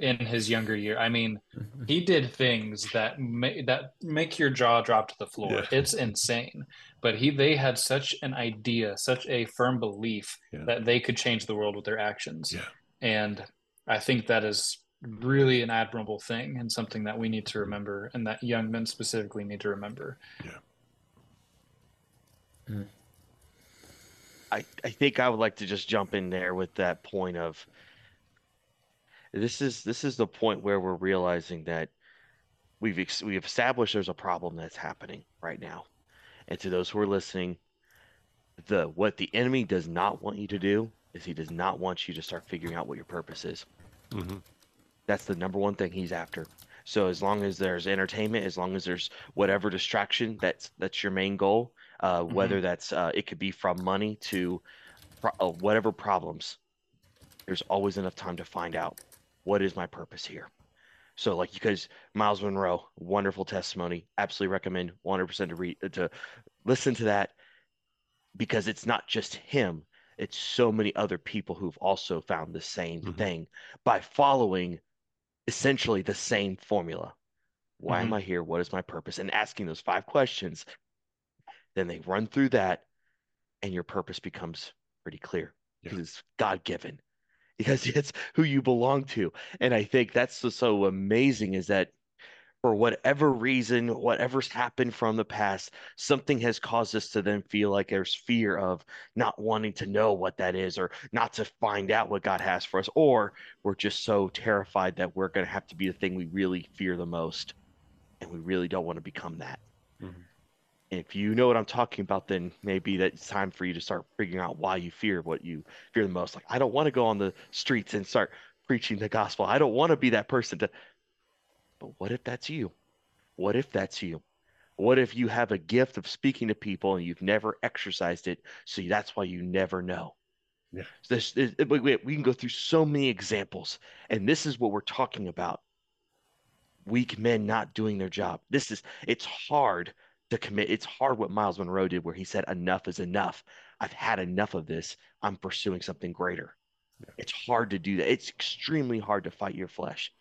[0.00, 0.98] in his younger year.
[0.98, 1.40] I mean,
[1.86, 5.52] he did things that ma- that make your jaw drop to the floor.
[5.52, 5.64] Yeah.
[5.70, 6.64] It's insane.
[7.02, 10.64] But he they had such an idea, such a firm belief Yeah.
[10.66, 12.52] that they could change the world with their actions.
[12.52, 12.64] Yeah.
[13.02, 13.44] And
[13.86, 18.10] I think that is really an admirable thing and something that we need to remember
[18.14, 20.18] and that young men specifically need to remember.
[20.44, 20.50] Yeah.
[22.70, 22.86] Mm.
[24.52, 27.66] I, I think I would like to just jump in there with that point of
[29.32, 31.88] this is this is the point where we're realizing that
[32.78, 35.84] we've ex- we've established there's a problem that's happening right now.
[36.52, 37.56] And to those who are listening,
[38.66, 42.06] the what the enemy does not want you to do is he does not want
[42.06, 43.64] you to start figuring out what your purpose is.
[44.10, 44.36] Mm-hmm.
[45.06, 46.44] That's the number one thing he's after.
[46.84, 51.10] So as long as there's entertainment, as long as there's whatever distraction, that's that's your
[51.10, 51.72] main goal.
[52.00, 54.60] Uh, Whether that's uh, it could be from money to
[55.22, 56.58] pro- uh, whatever problems,
[57.46, 59.00] there's always enough time to find out
[59.44, 60.50] what is my purpose here.
[61.16, 66.10] So like because Myles Munroe, wonderful testimony, absolutely recommend 100% to read to
[66.64, 67.32] listen to that
[68.36, 69.84] because it's not just him,
[70.18, 73.16] it's so many other people who've also found the same Mhm.
[73.16, 73.46] thing
[73.84, 74.78] by following
[75.46, 77.14] essentially the same formula.
[77.78, 78.14] Why am Mhm.
[78.14, 78.42] I here?
[78.42, 79.18] What is my purpose?
[79.18, 80.66] And asking those five questions,
[81.74, 82.84] then they run through that,
[83.62, 84.72] and your purpose becomes
[85.02, 85.90] pretty clear Yeah.
[85.90, 87.00] because it's God given,
[87.58, 89.32] because it's who you belong to.
[89.60, 91.90] And I think that's so amazing is that
[92.62, 97.70] for whatever reason, whatever's happened from the past, something has caused us to then feel
[97.70, 98.84] like there's fear of
[99.16, 102.64] not wanting to know what that is or not to find out what God has
[102.64, 103.32] for us, or
[103.64, 106.68] we're just so terrified that we're going to have to be the thing we really
[106.76, 107.54] fear the most.
[108.20, 109.60] And we really don't want to become that.
[110.00, 110.31] Mhm.
[110.92, 113.80] If you know what I'm talking about, then maybe that it's time for you to
[113.80, 116.34] start figuring out why you fear what you fear the most.
[116.34, 118.30] Like, I don't want to go on the streets and start
[118.66, 119.46] preaching the gospel.
[119.46, 120.68] I don't want to be that person to.
[121.78, 122.72] But what if that's you?
[123.36, 124.20] What if that's you?
[124.76, 128.40] What if you have a gift of speaking to people and you've never exercised it,
[128.66, 130.14] so that's why you never know?
[130.74, 130.82] Yeah.
[131.08, 133.78] This, this, we can go through so many examples,
[134.10, 135.62] and this is what we're talking about.
[136.84, 138.40] Weak men not doing their job.
[138.50, 139.94] This is it's hard
[140.32, 140.70] to commit.
[140.70, 143.44] It's hard what Myles Munroe did, where he said, "Enough is enough.
[143.80, 144.96] I've had enough of this.
[145.22, 146.56] I'm pursuing something greater."
[147.18, 148.10] It's hard to do that.
[148.10, 150.12] It's extremely hard to fight your flesh,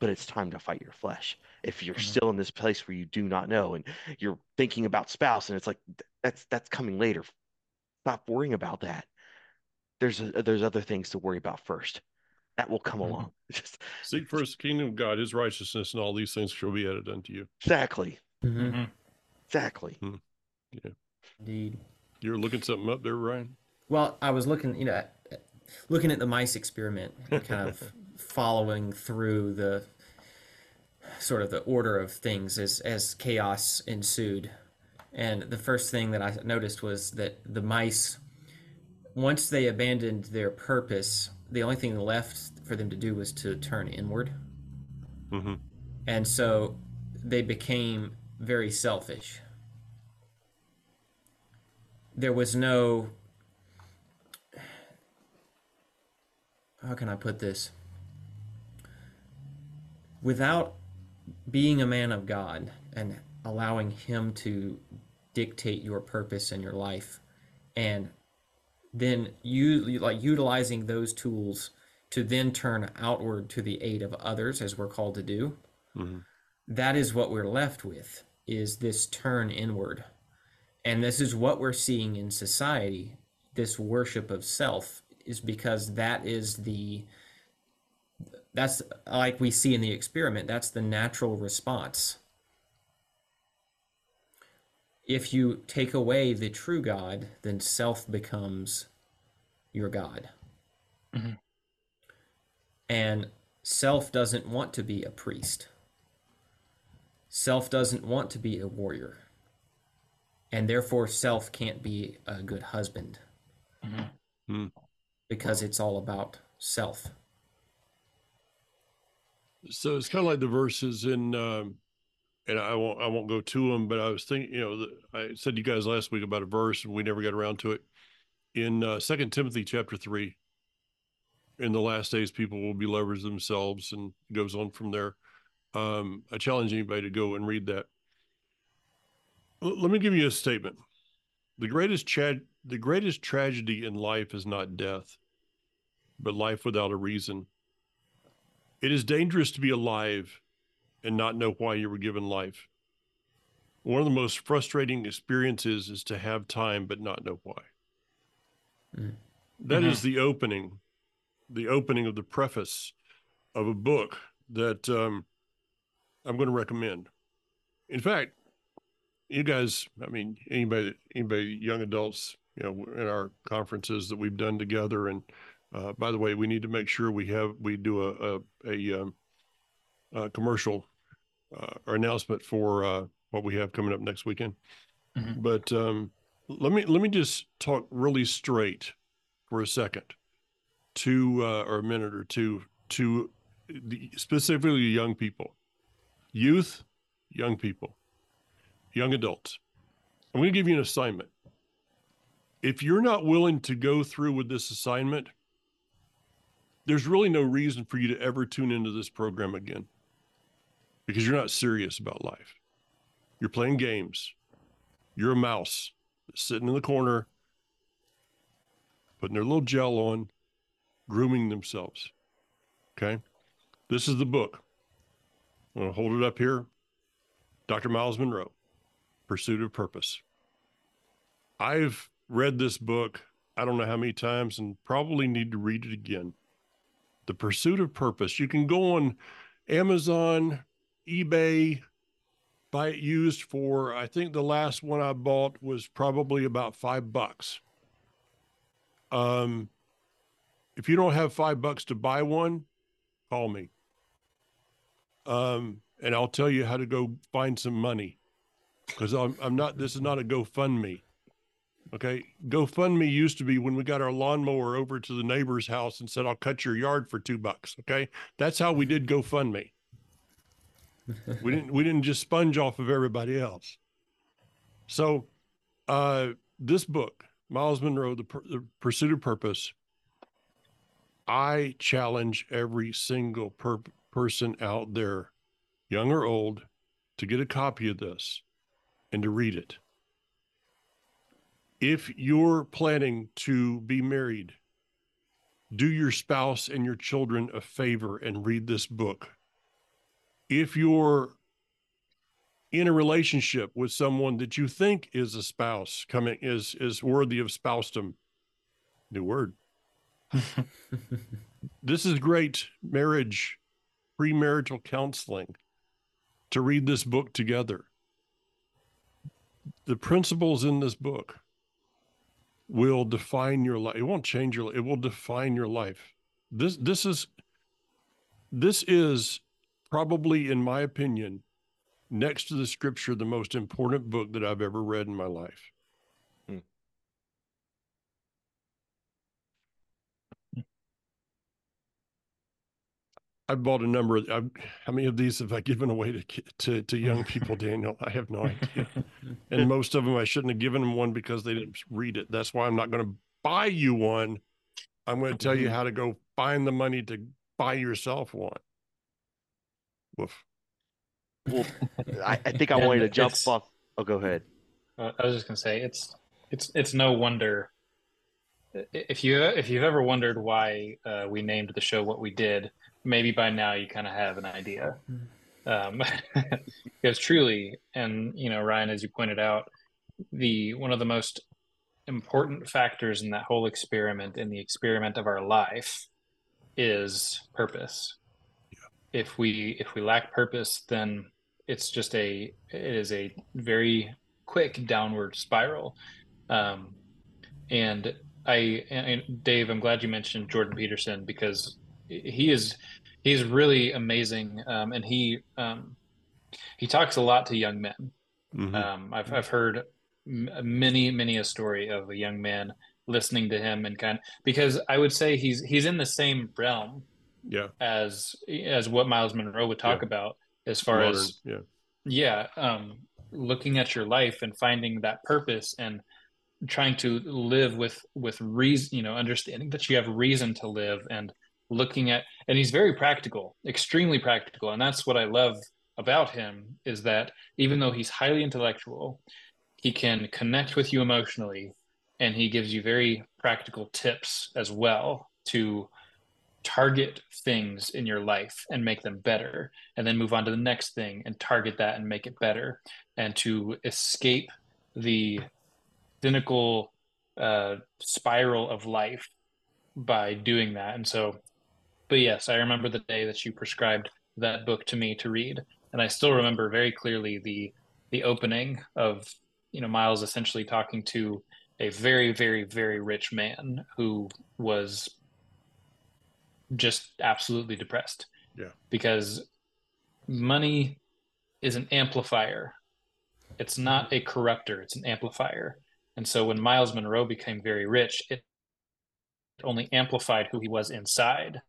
[0.00, 1.38] but it's time to fight your flesh.
[1.64, 2.00] If you're Mhm.
[2.00, 3.86] still in this place where you do not know and
[4.18, 5.80] you're thinking about spouse, and it's like
[6.22, 7.24] that's that's coming later.
[8.04, 9.06] Stop worrying about that.
[10.00, 12.00] There's a, there's other things to worry about first.
[12.56, 13.08] That will come Mhm.
[13.10, 13.32] along.
[13.52, 16.86] Just Seek first the kingdom of God, his righteousness, and all these things shall be
[16.88, 17.48] added unto you.
[17.60, 18.18] exactly,
[19.50, 19.98] Mhm.
[20.02, 20.20] Mhm.
[20.72, 20.94] exactly.
[21.38, 21.78] Indeed.
[22.20, 23.56] You're looking something up there, Ryan?
[23.88, 25.44] Well, I was looking, you know, at- at-
[25.88, 29.84] looking at the mice experiment, and kind of following through the
[31.20, 34.50] sort of the order of things as as chaos ensued.
[35.12, 38.18] And the first thing that I noticed was that the mice,
[39.14, 43.56] once they abandoned their purpose, the only thing left for them to do was to
[43.56, 44.32] turn inward.
[45.30, 45.54] Mm-hmm.
[46.06, 46.76] And so
[47.14, 49.40] they became very selfish.
[52.16, 53.10] There was no.
[56.82, 57.70] How can I put this?
[60.22, 60.74] Without
[61.50, 64.78] being a man of God and allowing Him to
[65.34, 67.20] dictate your purpose in your life,
[67.76, 68.10] and
[68.94, 71.70] then you like utilizing those tools
[72.10, 75.58] to then turn outward to the aid of others, as we're called to do
[75.94, 76.24] Mhm.
[76.68, 80.04] that is what we're left with is this turn inward.
[80.84, 83.16] And this is what we're seeing in society.
[83.54, 87.04] This worship of self is because that is the
[88.54, 92.18] that's like we see in the experiment that's the natural response.
[95.06, 98.86] If you take away the true god then self becomes
[99.72, 100.28] your god.
[101.14, 101.38] Mhm.
[102.88, 103.30] and
[103.62, 105.68] self doesn't want to be a priest
[107.38, 109.18] Self doesn't want to be a warrior.
[110.52, 113.18] And therefore, self can't be a good husband
[113.84, 114.10] Mhm.
[114.46, 114.66] Hmm.
[115.28, 117.08] because it's all about self.
[119.68, 121.76] So it's kind of like the verses in, um,
[122.46, 124.98] and I won't I won't go to them, but I was thinking, you know, the,
[125.12, 127.58] I said to you guys last week about a verse, and we never got around
[127.58, 127.84] to it.
[128.54, 130.38] In uh, Second Timothy chapter three,
[131.58, 134.90] in the last days, people will be lovers of themselves, and it goes on from
[134.90, 135.16] there.
[135.76, 137.84] Um, I challenge anybody to go and read that.
[139.62, 140.76] L- let me give you a statement.
[141.58, 145.18] The greatest tra- the greatest tragedy in life is not death,
[146.18, 147.46] but life without a reason.
[148.80, 150.40] It is dangerous to be alive
[151.04, 152.68] and not know why you were given life.
[153.82, 157.62] One of the most frustrating experiences is to have time but not know why.
[158.98, 159.12] Mm.
[159.60, 160.78] That is the opening,
[161.50, 162.92] the opening of the preface
[163.54, 164.18] of a book
[164.50, 165.24] that um,
[166.26, 167.08] I'm going to recommend.
[167.88, 168.32] In fact,
[169.28, 174.36] you guys, I mean, anybody, anybody, young adults, you know, in our conferences that we've
[174.36, 175.22] done together, and
[175.74, 178.40] uh, by the way, we need to make sure we have we do a a,
[178.66, 179.14] a, um,
[180.14, 180.86] a commercial
[181.56, 184.54] uh, or announcement for uh, what we have coming up next weekend.
[185.16, 185.42] Mhm.
[185.42, 186.10] But um,
[186.48, 188.92] let me let me just talk really straight
[189.48, 190.04] for a second,
[190.96, 193.30] to uh, or a minute or two to
[193.68, 195.55] the, specifically young people,
[196.36, 196.84] youth,
[197.30, 197.96] young people,
[198.92, 199.58] young adults.
[200.34, 201.30] I'm going to give you an assignment.
[202.62, 205.28] If you're not willing to go through with this assignment,
[206.84, 209.86] there's really no reason for you to ever tune into this program again
[211.06, 212.54] because you're not serious about life.
[213.40, 214.34] You're playing games.
[215.14, 215.92] You're a mouse
[216.34, 217.28] sitting in the corner,
[219.20, 220.28] putting their little gel on,
[221.08, 222.10] grooming themselves.
[222.98, 223.22] Okay.
[223.88, 224.62] This is the book.
[225.76, 226.64] I'm going to hold it up here.
[227.68, 227.90] Dr.
[227.90, 228.52] Myles Munroe,
[229.28, 230.22] Pursuit of Purpose.
[231.60, 233.20] I've read this book,
[233.58, 236.32] I don't know how many times, and probably need to read it again.
[237.26, 238.40] The Pursuit of Purpose.
[238.40, 239.16] You can go on
[239.68, 240.64] Amazon,
[241.06, 241.82] eBay,
[242.70, 247.12] buy it used for, I think the last one I bought was probably about five
[247.12, 247.60] bucks.
[249.12, 249.68] Um,
[250.74, 252.64] if you don't have five bucks to buy one,
[253.28, 253.68] call me.
[255.26, 258.18] Um, and I'll tell you how to go find some money
[258.86, 261.02] because I'm, I'm not, this is not a GoFundMe.
[261.94, 262.24] Okay.
[262.48, 266.10] GoFundMe used to be when we got our lawnmower over to the neighbor's house and
[266.10, 267.76] said, I'll cut your yard for two bucks.
[267.80, 268.08] Okay.
[268.38, 269.70] That's how we did GoFundMe.
[271.42, 273.78] we didn't, we didn't just sponge off of everybody else.
[274.88, 275.26] So,
[275.88, 279.72] uh, this book, Myles Munroe, the, the Pursuit of Purpose,
[281.28, 283.78] I challenge every single per-
[284.16, 285.30] person out there,
[285.90, 286.62] young or old,
[287.18, 288.40] to get a copy of this
[289.12, 289.76] and to read it.
[291.82, 294.54] If you're planning to be married,
[295.74, 299.28] do your spouse and your children a favor and read this book.
[300.48, 301.34] If you're
[302.72, 307.38] in a relationship with someone that you think is a spouse coming is is worthy
[307.38, 308.14] of spousedom
[309.10, 309.52] new word
[311.82, 313.58] this is great marriage
[314.18, 315.54] premarital counseling
[316.50, 317.84] to read this book together
[319.84, 321.36] the principles in this book
[322.68, 324.76] will define your life it won't change your life.
[324.76, 326.14] it will define your life
[326.50, 327.26] this this is
[328.50, 329.40] this is
[329.90, 331.42] probably in my opinion
[332.10, 335.72] next to the scripture, the most important book that I've ever read in my life.
[343.48, 344.28] I bought a number of.
[344.30, 344.50] I've,
[344.84, 347.96] how many of these have I given away to to to young people, Daniel?
[348.00, 348.86] I have no idea.
[349.50, 352.30] and most of them, I shouldn't have given them one because they didn't read it.
[352.30, 354.38] That's why I'm not going to buy you one.
[355.06, 357.24] I'm going to tell you how to go find the money to
[357.56, 358.50] buy yourself one.
[360.16, 360.44] Woof.
[361.48, 361.64] Well,
[362.24, 363.68] I, I think I wanted to jump it's- off.
[363.98, 364.42] Oh, go ahead.
[364.98, 366.14] Uh, I was just gonna say it's
[366.50, 367.70] it's it's no wonder
[368.92, 372.70] if you if you've ever wondered why uh, we named the show what we did,
[373.06, 374.96] maybe by now you kind of have an idea.
[375.64, 376.02] Um,
[377.00, 379.70] because truly, and you know, Ryan, as you pointed out,
[380.32, 381.40] the one of the most
[382.08, 386.06] important factors in that whole experiment, in the experiment of our life,
[386.76, 388.16] is purpose.
[389.12, 391.26] If we if we lack purpose, then
[391.68, 395.96] it's just a it is a very quick downward spiral.
[396.48, 396.94] Um,
[397.70, 398.14] and
[398.46, 401.76] I and Dave, I'm glad you mentioned Jordan Peterson because
[402.08, 402.76] he is
[403.22, 405.96] he's really amazing, um, and he um,
[406.78, 408.12] he talks a lot to young men.
[408.54, 408.74] Mhm.
[408.74, 409.82] Um, I've I've heard
[410.26, 412.72] m- many many a story of a young man
[413.08, 417.02] listening to him and kind because I would say he's he's in the same realm
[417.46, 417.68] yeah.
[417.80, 420.06] as as what Myles Munroe would talk Yeah.
[420.06, 420.36] about
[420.66, 421.58] as far Modern, as yeah.
[422.04, 422.98] yeah um
[423.32, 426.00] looking at your life and finding that purpose and
[426.66, 431.06] trying to live with with reason you know understanding that you have reason to live
[431.10, 431.32] and
[431.70, 434.70] looking at and he's very practical extremely practical.
[434.70, 435.56] And that's what i love
[435.98, 439.20] about him is that even though he's highly intellectual
[439.76, 441.72] he can connect with you emotionally
[442.20, 445.88] and he gives you very practical tips as well to
[446.66, 450.56] target things in your life and make them better and then move on to the
[450.56, 452.80] next thing and target that and make it better
[453.16, 454.50] and to escape
[454.96, 455.38] the
[456.22, 456.92] cynical
[457.36, 459.28] uh, spiral of life
[459.94, 460.96] by doing that.
[460.96, 461.36] And so
[462.08, 465.60] but yes i remember the day that you prescribed that book to me to read
[465.92, 467.72] and i still remember very clearly the
[468.10, 469.26] the opening of
[469.72, 471.42] you know myles essentially talking to
[471.80, 474.28] a very very very rich man who
[474.58, 475.08] was
[476.74, 478.26] just absolutely depressed.
[478.58, 478.70] Yeah.
[478.88, 479.46] because
[480.26, 480.98] money
[481.60, 482.72] is an amplifier.
[483.58, 485.78] It's not a corruptor it's an amplifier.
[486.16, 488.42] And so when myles munroe became very rich it
[489.62, 491.60] only amplified who he was inside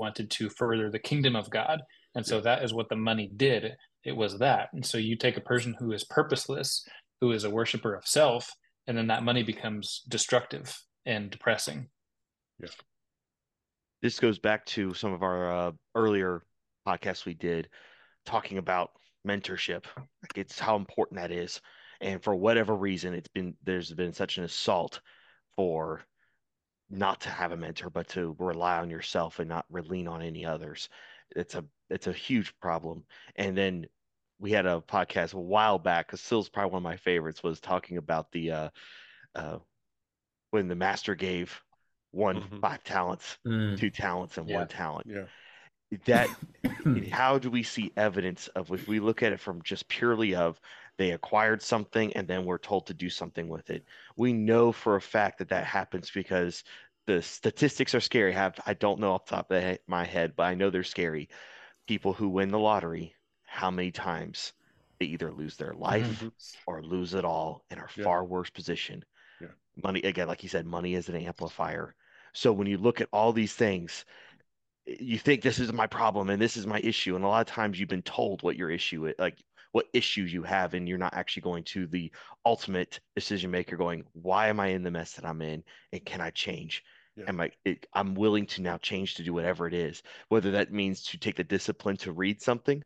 [0.00, 1.80] wanted to further the kingdom of god
[2.14, 5.36] and so that is what the money did it was that and so you take
[5.36, 6.84] a person who is purposeless
[7.20, 8.50] who is a worshiper of self
[8.86, 10.76] and then that money becomes destructive
[11.06, 11.88] and depressing
[12.60, 12.68] Yeah.
[14.02, 16.42] This goes back to some of our uh, earlier
[16.86, 17.68] podcasts we did
[18.24, 18.92] talking about
[19.26, 19.84] mentorship.
[19.96, 21.60] Like it's how important that is.
[22.00, 25.00] And for whatever reason, it's been there's been such an assault
[25.56, 26.02] for
[26.90, 30.44] not to have a mentor, but to rely on yourself and not lean on any
[30.44, 30.88] others.
[31.36, 33.04] It's a it's a huge problem.
[33.36, 33.86] And then
[34.38, 37.60] we had a podcast a while back because Sill's probably one of my favorites was
[37.60, 38.68] talking about the uh,
[39.34, 39.58] uh,
[40.50, 41.60] when the master gave
[42.10, 42.60] one Mhm.
[42.60, 43.78] five talents, Mm.
[43.78, 44.56] two talents, and Yeah.
[44.56, 45.06] one talent.
[45.08, 45.26] Yeah.
[46.06, 46.30] That
[47.12, 50.60] how do we see evidence of if we look at it from just purely of
[51.00, 53.86] they acquired something and then we're told to do something with it
[54.16, 56.64] we know for a fact that that happens because
[57.06, 60.44] the statistics are scary have i don't know off the top of my head but
[60.44, 61.30] i know they're scary
[61.88, 64.54] people who win the lottery how many times
[65.00, 66.32] they either lose their life Mhm.
[66.66, 68.04] or lose it all and are Yeah.
[68.04, 69.04] far worse position
[69.40, 69.48] Yeah.
[69.76, 71.94] money again like you said money is an amplifier
[72.34, 74.04] so when you look at all these things
[74.86, 77.52] you think this is my problem and this is my issue and a lot of
[77.54, 80.98] times you've been told what your issue is like what issues you have and you're
[80.98, 82.10] not actually going to the
[82.44, 85.62] ultimate decision maker going why am i in the mess that i'm in
[85.92, 86.82] and can i change
[87.16, 87.24] Yeah.
[87.28, 90.72] am i it, i'm willing to now change to do whatever it is whether that
[90.72, 92.82] means to take the discipline to read something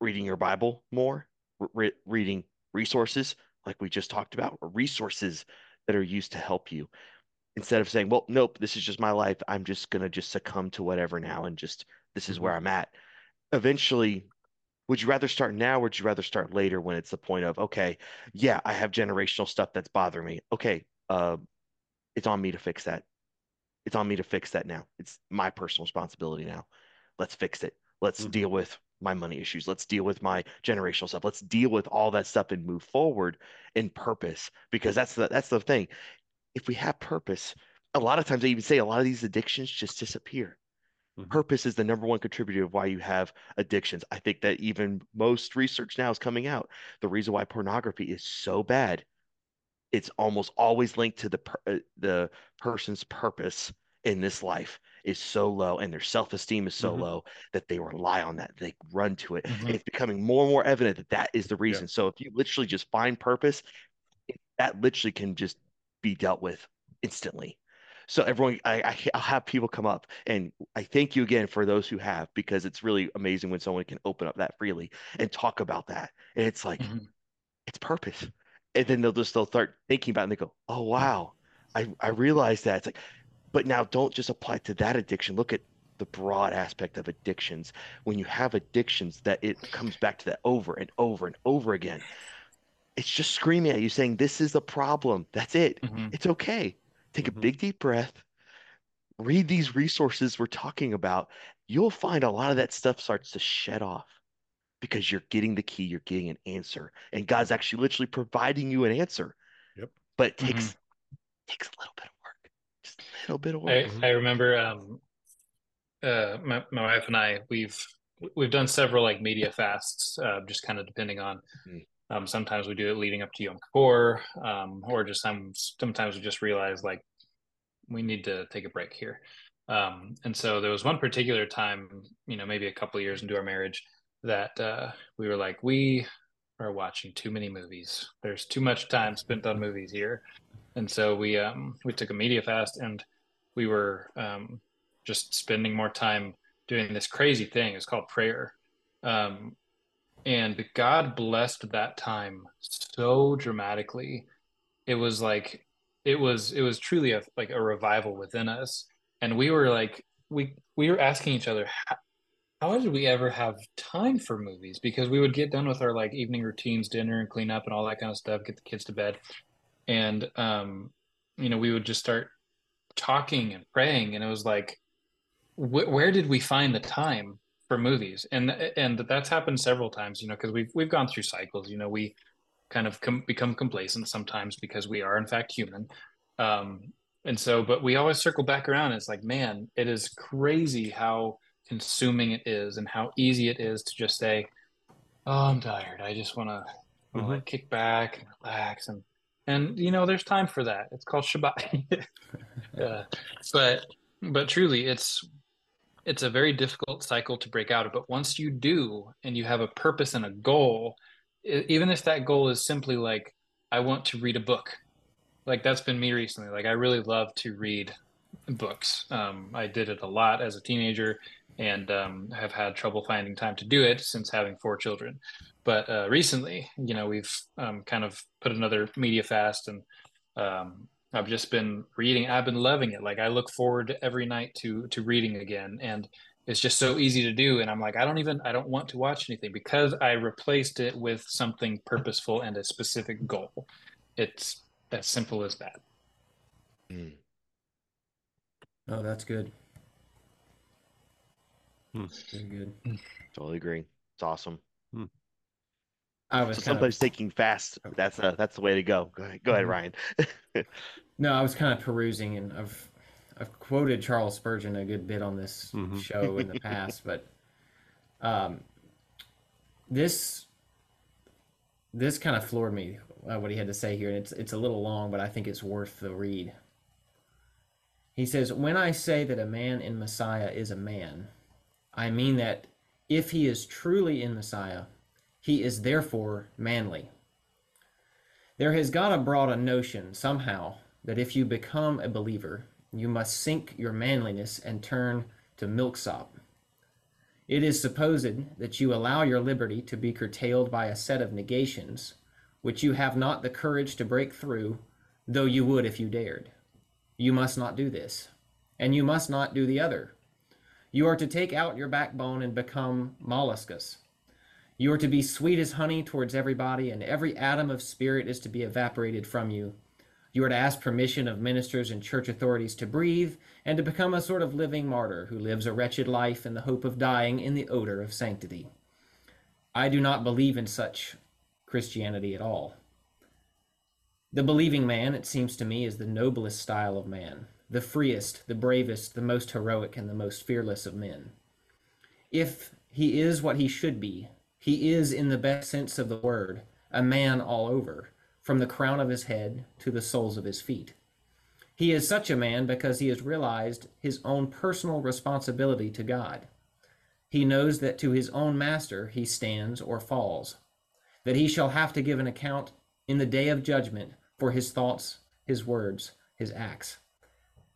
[0.00, 1.26] reading your bible more
[1.74, 3.36] re- reading resources
[3.66, 5.44] like we just talked about or resources
[5.86, 6.88] that are used to help you
[7.56, 9.36] instead of saying, well, nope, this is just my life.
[9.48, 11.84] I'm just going to just succumb to whatever now and just
[12.14, 12.44] this is mm-hmm.
[12.44, 12.88] where I'm at.
[13.52, 14.24] Eventually,
[14.88, 17.44] would you rather start now or would you rather start later when it's the point
[17.44, 17.98] of, okay,
[18.32, 20.40] yeah, I have generational stuff that's bothering me.
[20.52, 21.36] Okay, uh,
[22.16, 23.04] it's on me to fix that.
[23.86, 24.86] It's on me to fix that now.
[24.98, 26.66] It's my personal responsibility now.
[27.18, 27.76] Let's fix it.
[28.00, 28.30] Let's Mhm.
[28.30, 29.66] deal with my money issues.
[29.68, 31.24] Let's deal with my generational stuff.
[31.24, 33.38] Let's deal with all that stuff and move forward
[33.74, 35.88] in purpose because that's the that's the thing
[36.54, 37.54] if we have purpose,
[37.94, 40.58] a lot of times I even say a lot of these addictions just disappear.
[41.18, 41.28] Mhm.
[41.30, 44.04] Purpose is the number one contributor of why you have addictions.
[44.10, 46.70] I think that even most research now is coming out.
[47.00, 49.04] The reason why pornography is so bad,
[49.92, 53.72] it's almost always linked to the per, uh, the person's purpose
[54.04, 56.98] in this life is so low and their self-esteem is so Mhm.
[56.98, 58.52] low that they rely on that.
[58.58, 59.46] They run to it.
[59.46, 59.74] Mhm.
[59.74, 61.88] It's becoming more and more evident that that is the reason.
[61.88, 63.62] So if you literally just find purpose,
[64.58, 65.58] that literally can just
[66.02, 66.66] be dealt with
[67.02, 67.58] instantly.
[68.08, 71.64] So everyone, I, I I'll have people come up, and I thank you again for
[71.66, 75.30] those who have because it's really amazing when someone can open up that freely and
[75.32, 76.12] talk about that.
[76.36, 77.12] And it's like Mhm.
[77.66, 78.30] it's purpose,
[78.74, 81.34] and then they'll just they'll start thinking about it and they go, oh wow,
[81.74, 82.78] I I realize that.
[82.78, 82.98] It's like,
[83.52, 85.36] but now don't just apply to that addiction.
[85.36, 85.62] Look at
[85.98, 87.72] the broad aspect of addictions.
[88.04, 91.74] When you have addictions, that it comes back to that over and over and over
[91.74, 92.04] again.
[92.96, 95.26] It's just screaming at you saying, This is the problem.
[95.32, 95.80] That's it.
[95.82, 96.12] Mhm.
[96.12, 96.78] It's okay.
[97.12, 97.40] Take a Mhm.
[97.40, 98.22] big deep breath.
[99.18, 101.30] Read these resources we're talking about.
[101.68, 104.08] You'll find a lot of that stuff starts to shed off
[104.80, 106.92] because you're getting the key, you're getting an answer.
[107.12, 109.36] And God's actually literally providing you an answer.
[109.76, 109.90] Yep.
[110.16, 110.76] But it takes
[111.46, 112.50] takes a little bit of work.
[112.82, 114.04] Just a little bit of I, work.
[114.04, 115.00] I remember um,
[116.02, 117.78] uh, my, my wife and I we've
[118.34, 121.40] we've done several like media fasts, uh, just kind of depending on.
[122.12, 126.14] Um, sometimes we do it leading up to Yom Kippur, um, or just some sometimes
[126.14, 127.00] we just realize like
[127.88, 129.20] we need to take a break here.
[129.68, 131.88] Um, and so there was one particular time,
[132.26, 133.82] you know, maybe a couple years into our marriage,
[134.22, 136.06] that uh, we were like, we
[136.60, 138.10] are watching too many movies.
[138.22, 140.22] There's too much time spent on movies here,
[140.76, 143.02] and so we um, we took a media fast, and
[143.56, 144.60] we were um,
[145.06, 146.34] just spending more time
[146.68, 147.74] doing this crazy thing.
[147.74, 148.52] It's called prayer,
[149.02, 149.56] um,
[150.26, 154.26] and God blessed that time so dramatically.
[154.86, 155.66] It was like
[156.04, 158.86] it was it was truly a like a revival within us,
[159.20, 161.96] and we were like we we were asking each other how,
[162.60, 164.78] how did we ever have time for movies?
[164.80, 167.74] Because we would get done with our like evening routines dinner and clean up and
[167.74, 169.18] all that kind of stuff get the kids to bed.
[169.88, 170.90] And um
[171.36, 172.28] you know we would just start
[172.96, 174.14] talking and praying.
[174.14, 174.78] And it was like
[175.56, 177.38] wh- where did we find the time
[177.72, 178.50] for movies and
[178.84, 181.88] and that's happened several times you know because we've we've gone through cycles you know
[181.88, 182.14] we
[182.68, 185.82] kind of com- become complacent sometimes because we are in fact human.
[186.38, 186.68] Um
[187.24, 191.38] and so but we always circle back around it's like man it is crazy how
[191.66, 194.44] consuming it is and how easy it is to just say
[195.26, 196.00] oh i'm tired.
[196.02, 196.60] I just want to
[197.14, 197.28] Mhm.
[197.28, 199.02] like kick back and relax and
[199.46, 200.88] and you know there's time for that.
[200.92, 201.60] It's called shabbat.
[202.86, 203.04] Uh,
[203.52, 203.86] but
[204.36, 205.10] but truly it's
[206.04, 209.44] it's a very difficult cycle to break out of but once you do and you
[209.44, 210.96] have a purpose and a goal
[211.44, 213.34] even if that goal is simply like
[213.70, 214.76] i want to read a book
[215.46, 217.92] like that's been me recently like i really love to read
[218.48, 219.04] books.
[219.10, 221.18] Um, i did it a lot as a teenager
[221.58, 225.20] and um, have had trouble finding time to do it since having four children.
[225.64, 229.82] But uh, recently you know we've um, kind of put another media fast and
[230.36, 232.30] um, I've just been reading.
[232.30, 233.02] I've been loving it.
[233.02, 236.08] Like I look forward every night to to reading again, and
[236.46, 237.60] it's just so easy to do.
[237.60, 240.80] And I'm like, I don't even I don't want to watch anything because I replaced
[240.80, 243.66] it with something purposeful and a specific goal.
[244.16, 245.76] It's as simple as that.
[246.90, 247.12] Mm.
[248.88, 249.52] Oh, that's good.
[251.94, 252.06] Hmm.
[252.32, 252.72] Very good.
[253.34, 253.84] Totally agree.
[254.16, 254.58] It's awesome.
[256.30, 259.10] I was So kind sometimes of thinking fast, that's uh that's the way to go.
[259.14, 259.68] Go ahead, go ahead, Mhm.
[259.68, 259.92] Ryan.
[261.18, 262.88] no, I was kind of perusing, and I've
[263.38, 266.00] I've quoted Charles Spurgeon a good bit on this Mhm.
[266.00, 267.26] show in the past, but
[268.20, 268.60] um,
[269.90, 270.46] this
[271.94, 272.98] this kind of floored me
[273.28, 274.08] uh, what he had to say here.
[274.08, 276.52] And it's it's a little long, but I think it's worth the read.
[278.14, 281.28] He says, "When I say that a man in Messiah is a man,
[281.94, 282.66] I mean that
[283.08, 284.84] if he is truly in Messiah,
[285.40, 287.10] he is therefore manly."
[288.58, 293.40] There has got abroad a notion somehow that if you become a believer, you must
[293.40, 295.24] sink your manliness and turn
[295.56, 296.36] to milksop.
[297.48, 301.32] It is supposed that you allow your liberty to be curtailed by a set of
[301.32, 302.14] negations,
[302.60, 304.78] which you have not the courage to break through,
[305.26, 306.50] though you would if you dared.
[307.16, 308.28] You must not do this,
[308.78, 310.14] and you must not do the other.
[310.92, 313.98] You are to take out your backbone and become molluscous.
[314.78, 318.40] You are to be sweet as honey towards everybody, and every atom of spirit is
[318.40, 319.74] to be evaporated from you.
[320.32, 324.14] You are to ask permission of ministers and church authorities to breathe, and to become
[324.14, 327.38] a sort of living martyr who lives a wretched life in the hope of dying
[327.38, 328.68] in the odor of sanctity.
[329.74, 331.16] I do not believe in such
[331.66, 332.74] Christianity at all.
[334.32, 338.46] The believing man, it seems to me, is the noblest style of man, the freest,
[338.46, 341.32] the bravest, the most heroic, and the most fearless of men.
[342.30, 344.28] If he is what he should be,
[344.58, 348.08] he is, in the best sense of the word, a man all over,
[348.42, 350.94] from the crown of his head to the soles of his feet.
[351.74, 356.46] He is such a man because he has realized his own personal responsibility to God.
[357.28, 360.56] He knows that to his own master he stands or falls,
[361.24, 362.72] that he shall have to give an account
[363.08, 366.98] in the day of judgment for his thoughts, his words, his acts.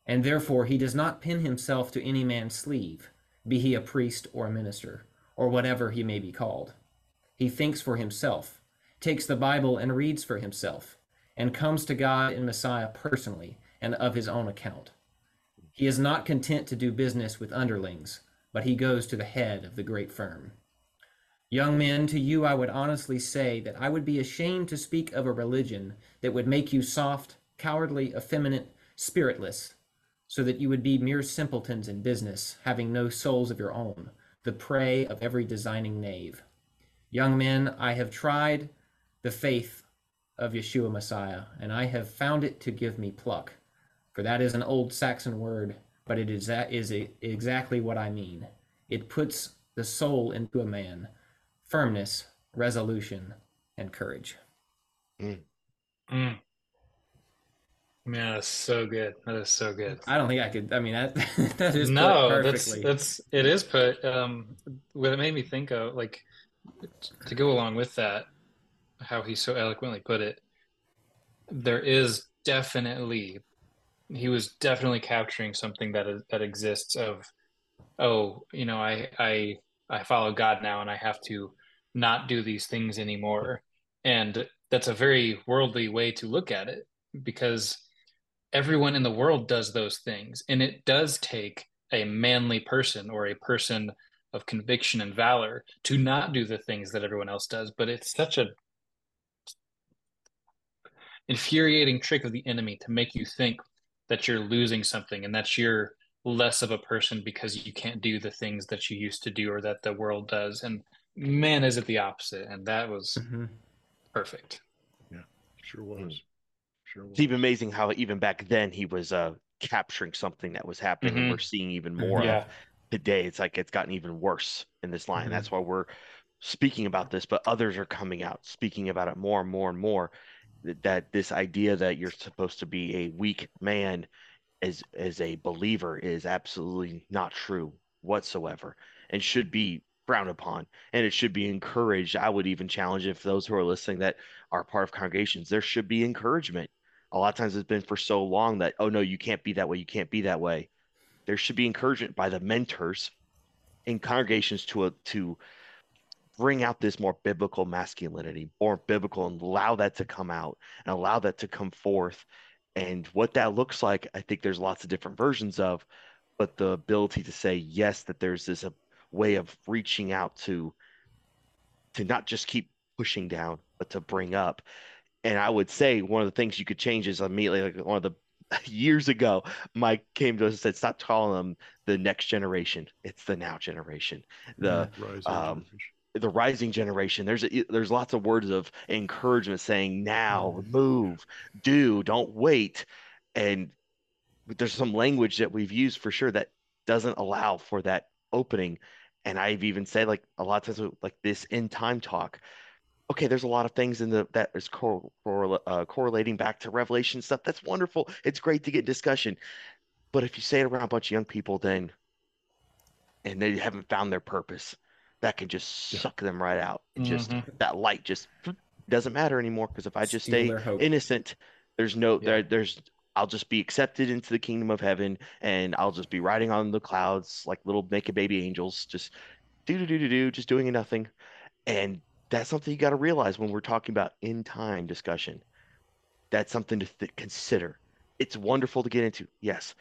[0.06, 3.10] And therefore he does not pin himself to any man's sleeve,
[3.46, 5.06] be he a priest or a minister,
[5.36, 6.74] or whatever he may be called.
[7.34, 8.55] He thinks for himself,
[9.06, 10.98] takes the Bible and reads for himself,
[11.36, 14.90] and comes to God and Messiah personally and of his own account.
[15.70, 19.64] He is not content to do business with underlings, but he goes to the head
[19.64, 20.54] of the great firm.
[21.50, 25.12] Young men, to you I would honestly say that I would be ashamed to speak
[25.12, 29.74] of a religion that would make you soft, cowardly, effeminate, spiritless,
[30.26, 34.10] so that you would be mere simpletons in business, having no souls of your own,
[34.42, 36.42] the prey of every designing knave.
[37.12, 38.68] Young men, I have tried
[39.26, 39.82] the faith
[40.38, 43.54] of Yeshua Messiah, and I have found it to give me pluck.
[44.12, 45.74] For that is an old Saxon word,
[46.04, 48.46] but it is that is a, exactly what I mean.
[48.88, 51.08] It puts the soul into a man,
[51.64, 53.34] firmness, resolution,
[53.76, 54.36] and courage.
[55.20, 55.40] Mm.
[56.12, 56.38] Man,
[58.04, 59.16] that's so good.
[59.26, 59.98] That is so good.
[60.06, 60.72] I don't think I could.
[60.72, 61.14] I mean, that
[61.56, 62.88] that is put no, that's perfectly.
[62.88, 64.04] that's it is put.
[64.04, 64.54] Um,
[64.92, 66.22] what it made me think of, like,
[67.26, 68.26] to go along with that,
[69.00, 70.40] how he so eloquently put it.
[71.50, 73.40] There is definitely,
[74.08, 77.24] he was definitely capturing something that is, that exists of,
[77.98, 79.56] oh, you know, I I
[79.88, 81.52] I follow God now, and I have to
[81.94, 83.62] not do these things anymore,
[84.04, 86.86] and that's a very worldly way to look at it
[87.22, 87.78] because
[88.52, 93.26] everyone in the world does those things and it does take a manly person or
[93.26, 93.90] a person
[94.32, 98.12] of conviction and valor to not do the things that everyone else does but it's
[98.12, 98.46] such a
[101.28, 103.60] infuriating trick of the enemy to make you think
[104.08, 105.92] that you're losing something and that you're
[106.24, 109.50] less of a person because you can't do the things that you used to do
[109.52, 110.82] or that the world does and
[111.16, 113.50] man is it the opposite and that was Mhm.
[114.12, 114.62] perfect
[115.10, 115.22] Yeah,
[115.62, 116.22] Sure was.
[116.84, 117.12] Sure was.
[117.12, 121.16] It's even amazing how even back then he was uh capturing something that was happening
[121.18, 121.30] and Mhm.
[121.30, 122.44] we're seeing even more yeah of
[122.90, 123.24] today.
[123.24, 125.30] It's like it's gotten even worse in this line.
[125.30, 125.30] Mhm.
[125.30, 125.86] That's why we're
[126.40, 129.78] speaking about this, but others are coming out speaking about it more and more and
[129.78, 130.10] more.
[130.82, 134.06] That, this idea that you're supposed to be a weak man
[134.62, 138.76] as as a believer is absolutely not true whatsoever
[139.10, 142.16] and should be frowned upon and it should be encouraged.
[142.16, 144.16] I would even challenge if those who are listening that
[144.52, 146.70] are part of congregations, there should be encouragement.
[147.12, 149.54] A lot of times it's been for so long that, oh no, you can't be
[149.54, 150.68] that way, you can't be that way.
[151.26, 153.10] There should be encouragement by the mentors
[153.84, 155.36] in congregations to uh, to
[156.38, 160.92] bring out this more biblical masculinity, more biblical, and allow that to come out and
[160.92, 162.24] allow that to come forth
[162.76, 165.86] And what that looks like, I think there's lots of different versions of,
[166.38, 168.74] but the ability to say yes, that there's this a
[169.12, 170.74] way of reaching out to
[171.94, 174.62] to not just keep pushing down, but to bring up.
[175.24, 177.98] And I would say one of the things you could change is immediately like one
[177.98, 178.14] of the
[178.70, 181.56] years ago, Mike came to us and said, "Stop calling them
[181.86, 182.88] the next generation.
[183.04, 184.24] It's the now generation.
[184.58, 185.95] The Rising um, generation.
[186.18, 187.26] The rising generation.
[187.26, 191.24] There's a, there's lots of words of encouragement saying now, move,
[191.62, 192.84] do, don't wait,
[193.34, 193.70] and
[194.46, 196.50] there's some language that we've used for sure that
[196.86, 198.78] doesn't allow for that opening.
[199.24, 202.40] And I've even said like a lot of times like this in time talk.
[203.10, 206.60] Okay, there's a lot of things in the that is cor- correla- uh, correlating back
[206.60, 207.42] to Revelation stuff.
[207.44, 208.08] That's wonderful.
[208.24, 209.36] It's great to get discussion,
[210.12, 211.92] but if you say it around a bunch of young people, then
[213.24, 214.76] and they haven't found their purpose,
[215.20, 216.00] that can just Yeah.
[216.00, 216.82] suck them right out.
[216.94, 217.58] It just Mhm.
[217.58, 218.28] that light just
[218.88, 221.34] doesn't matter anymore because if I just Steal stay innocent,
[221.76, 222.26] there's no Yeah.
[222.26, 222.80] there there's
[223.16, 226.70] I'll just be accepted into the kingdom of heaven and I'll just be riding on
[226.70, 229.14] the clouds like little naked baby angels, just
[229.64, 231.08] do do do do do, just doing nothing.
[231.66, 235.42] And that's something you got to realize when we're talking about in time discussion.
[236.28, 237.78] That's something to th- consider.
[238.18, 239.26] It's wonderful to get into.
[239.40, 239.74] Yes.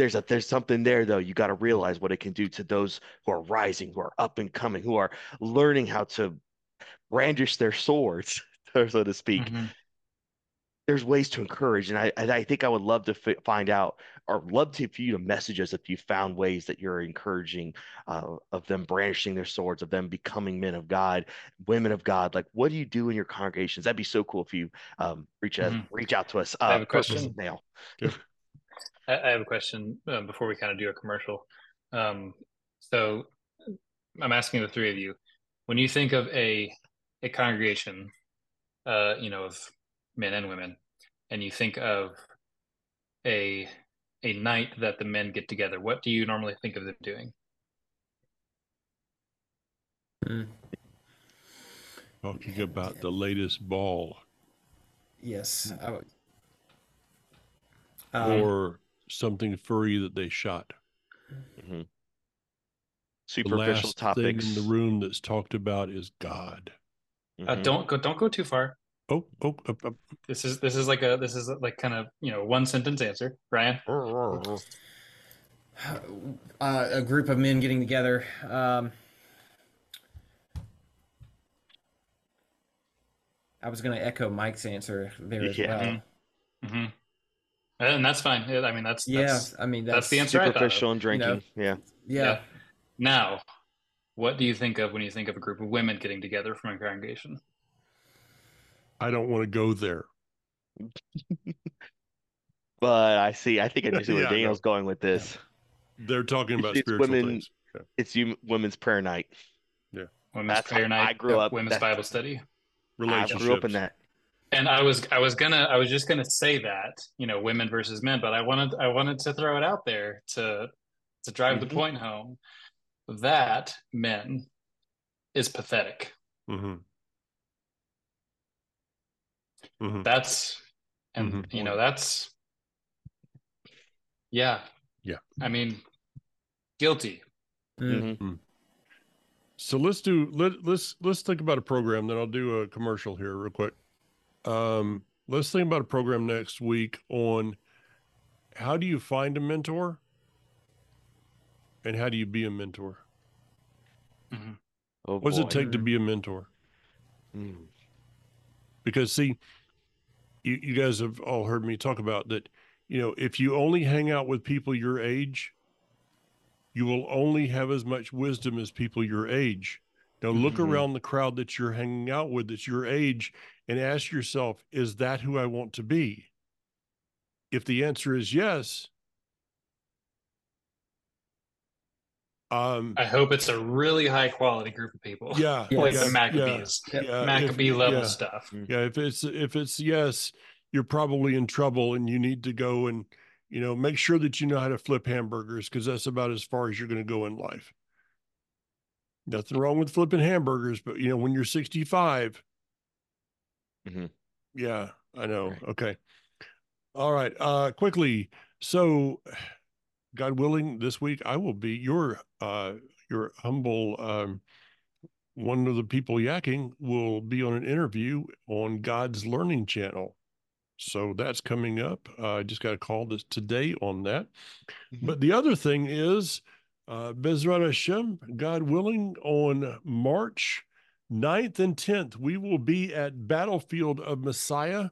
[0.00, 1.18] There's a there's something there though.
[1.18, 4.12] You got to realize what it can do to those who are rising, who are
[4.18, 6.34] up and coming, who are learning how to
[7.10, 8.42] brandish their swords,
[8.74, 9.70] so to speak Mhm.
[10.86, 14.00] there's ways to encourage and I, I think I would love to fi- find out
[14.26, 17.74] or love to for you to message us if you found ways that you're encouraging
[18.08, 21.26] uh, of them brandishing their swords of them becoming men of God
[21.66, 24.42] women of God like what do you do in your congregations that'd be so cool
[24.42, 25.86] if you um, reach out Mhm.
[25.92, 27.34] reach out to us I have uh, a question.
[27.36, 27.62] Nail.
[29.08, 31.46] I, I have a question uh, before we kind of do a commercial.
[31.92, 32.34] Um,
[32.80, 33.24] so
[34.20, 35.14] I'm asking the three of you,
[35.66, 36.72] when you think of a
[37.22, 38.10] a congregation,
[38.86, 39.58] uh, you know, of
[40.16, 40.76] men and women,
[41.30, 42.12] and you think of
[43.26, 43.68] a
[44.22, 47.32] a night that the men get together, what do you normally think of them doing?
[50.26, 50.42] Hmm.
[52.22, 54.18] Talking about the latest ball
[55.22, 55.72] Yes.
[55.80, 56.06] I would.
[58.12, 60.72] Um, or something furry that they shot.
[61.58, 61.86] Mhm.
[61.86, 61.86] The
[63.32, 66.72] superficial last topics thing in the room that's talked about is God.
[67.46, 67.62] Uh, Mhm.
[67.62, 68.76] don't go don't go too far.
[69.08, 69.94] Oh, oh, up, up.
[70.26, 73.00] This is this is like a this is like kind of you know one sentence
[73.00, 73.80] answer, Brian.
[76.60, 78.24] uh, a group of men getting together.
[78.48, 78.92] Um,
[83.62, 85.66] I was going to echo Mike's answer there as Yeah.
[85.68, 86.02] well.
[86.70, 86.86] hmm
[87.80, 88.42] And that's fine.
[88.42, 91.00] I mean that's Yeah, that's I mean that's that's, the answer I thought superficial and
[91.00, 91.76] drinking yeah
[92.06, 92.38] Yeah, Yeah.
[92.98, 93.40] Now,
[94.16, 96.54] what do you think of when you think of a group of women getting together
[96.54, 97.40] from a congregation?
[99.00, 100.04] I don't want to go there.
[102.80, 104.36] but I see I think I just see where Yeah, I know.
[104.36, 105.38] Daniel's going with this
[105.98, 107.50] They're talking about it's spiritual women- things.
[107.74, 107.80] Yeah.
[107.96, 109.26] it's you women's prayer night
[109.92, 110.04] Yeah,
[110.34, 112.40] Women's That's prayer night, I grew uh, up- women's Bible study.
[113.00, 113.94] I grew up in that
[114.52, 117.68] And I was I was gonna I was just gonna say that, you know, women
[117.68, 120.66] versus men, but I wanted I wanted to throw it out there to
[121.24, 121.60] to drive Mhm.
[121.68, 122.38] the point home
[123.08, 124.46] that men
[125.34, 126.12] is pathetic.
[126.50, 126.74] mm-hmm.
[129.82, 130.02] Mm-hmm.
[130.02, 130.60] That's
[131.14, 131.54] and Mhm.
[131.54, 132.30] you know that's
[134.30, 134.62] yeah.
[135.04, 135.18] Yeah.
[135.40, 135.80] I mean
[136.78, 137.22] guilty.
[137.80, 138.16] Mm.
[138.18, 138.38] Mhm.
[139.56, 142.06] So let's do let let's let's think about a program.
[142.08, 143.74] Then I'll do a commercial here real quick.
[144.44, 147.56] Um, let's think about a program next week on
[148.56, 149.98] how do you find a mentor
[151.84, 152.98] and how do you be a mentor.
[154.32, 156.48] oh What does it take to be a mentor?
[157.36, 157.66] Mm.
[158.84, 159.36] Because see,
[160.42, 162.48] you you guys have all heard me talk about that.
[162.88, 165.52] You know, if you only hang out with people your age,
[166.74, 169.80] you will only have as much wisdom as people your age.
[170.22, 170.68] Now look Mhm.
[170.68, 173.32] around the crowd that you're hanging out with that's your age
[173.70, 176.24] and ask yourself, is that who I want to be?
[177.52, 178.88] If the answer is yes,
[182.50, 185.32] um, I hope it's a really high quality group of people.
[185.36, 186.04] yeah, like Yes.
[186.04, 186.82] the Maccabees.
[186.92, 187.04] Yep.
[187.04, 188.06] yeah, if- Maccabee level yeah.
[188.06, 188.52] stuff.
[188.68, 190.32] Yeah, if it's if it's yes,
[190.72, 193.04] you're probably in trouble and you need to go and
[193.50, 196.42] you know make sure that you know how to flip hamburgers because that's about as
[196.42, 197.72] far as you're going to go in life.
[199.28, 202.42] Nothing wrong with flipping hamburgers, but you know when you're 65.
[203.88, 204.10] Mhm.
[204.54, 205.50] Yeah, I know.
[205.50, 205.62] Right.
[205.68, 205.96] Okay.
[206.94, 207.32] All right.
[207.38, 208.30] Uh quickly.
[208.60, 209.20] So
[210.14, 212.74] God willing, this week I will be your uh
[213.08, 214.40] your humble um
[215.34, 220.16] one of the people yakking will be on an interview on God's Learning Channel.
[220.76, 222.08] So that's coming up.
[222.18, 224.26] Uh, I just got a call this today on that.
[224.92, 225.06] Mhm.
[225.06, 226.42] But the other thing is,
[226.88, 230.64] uh, Bezrat Hashem, God willing, on March
[231.12, 234.90] 9th and 10th, we will be at Battlefield of Messiah,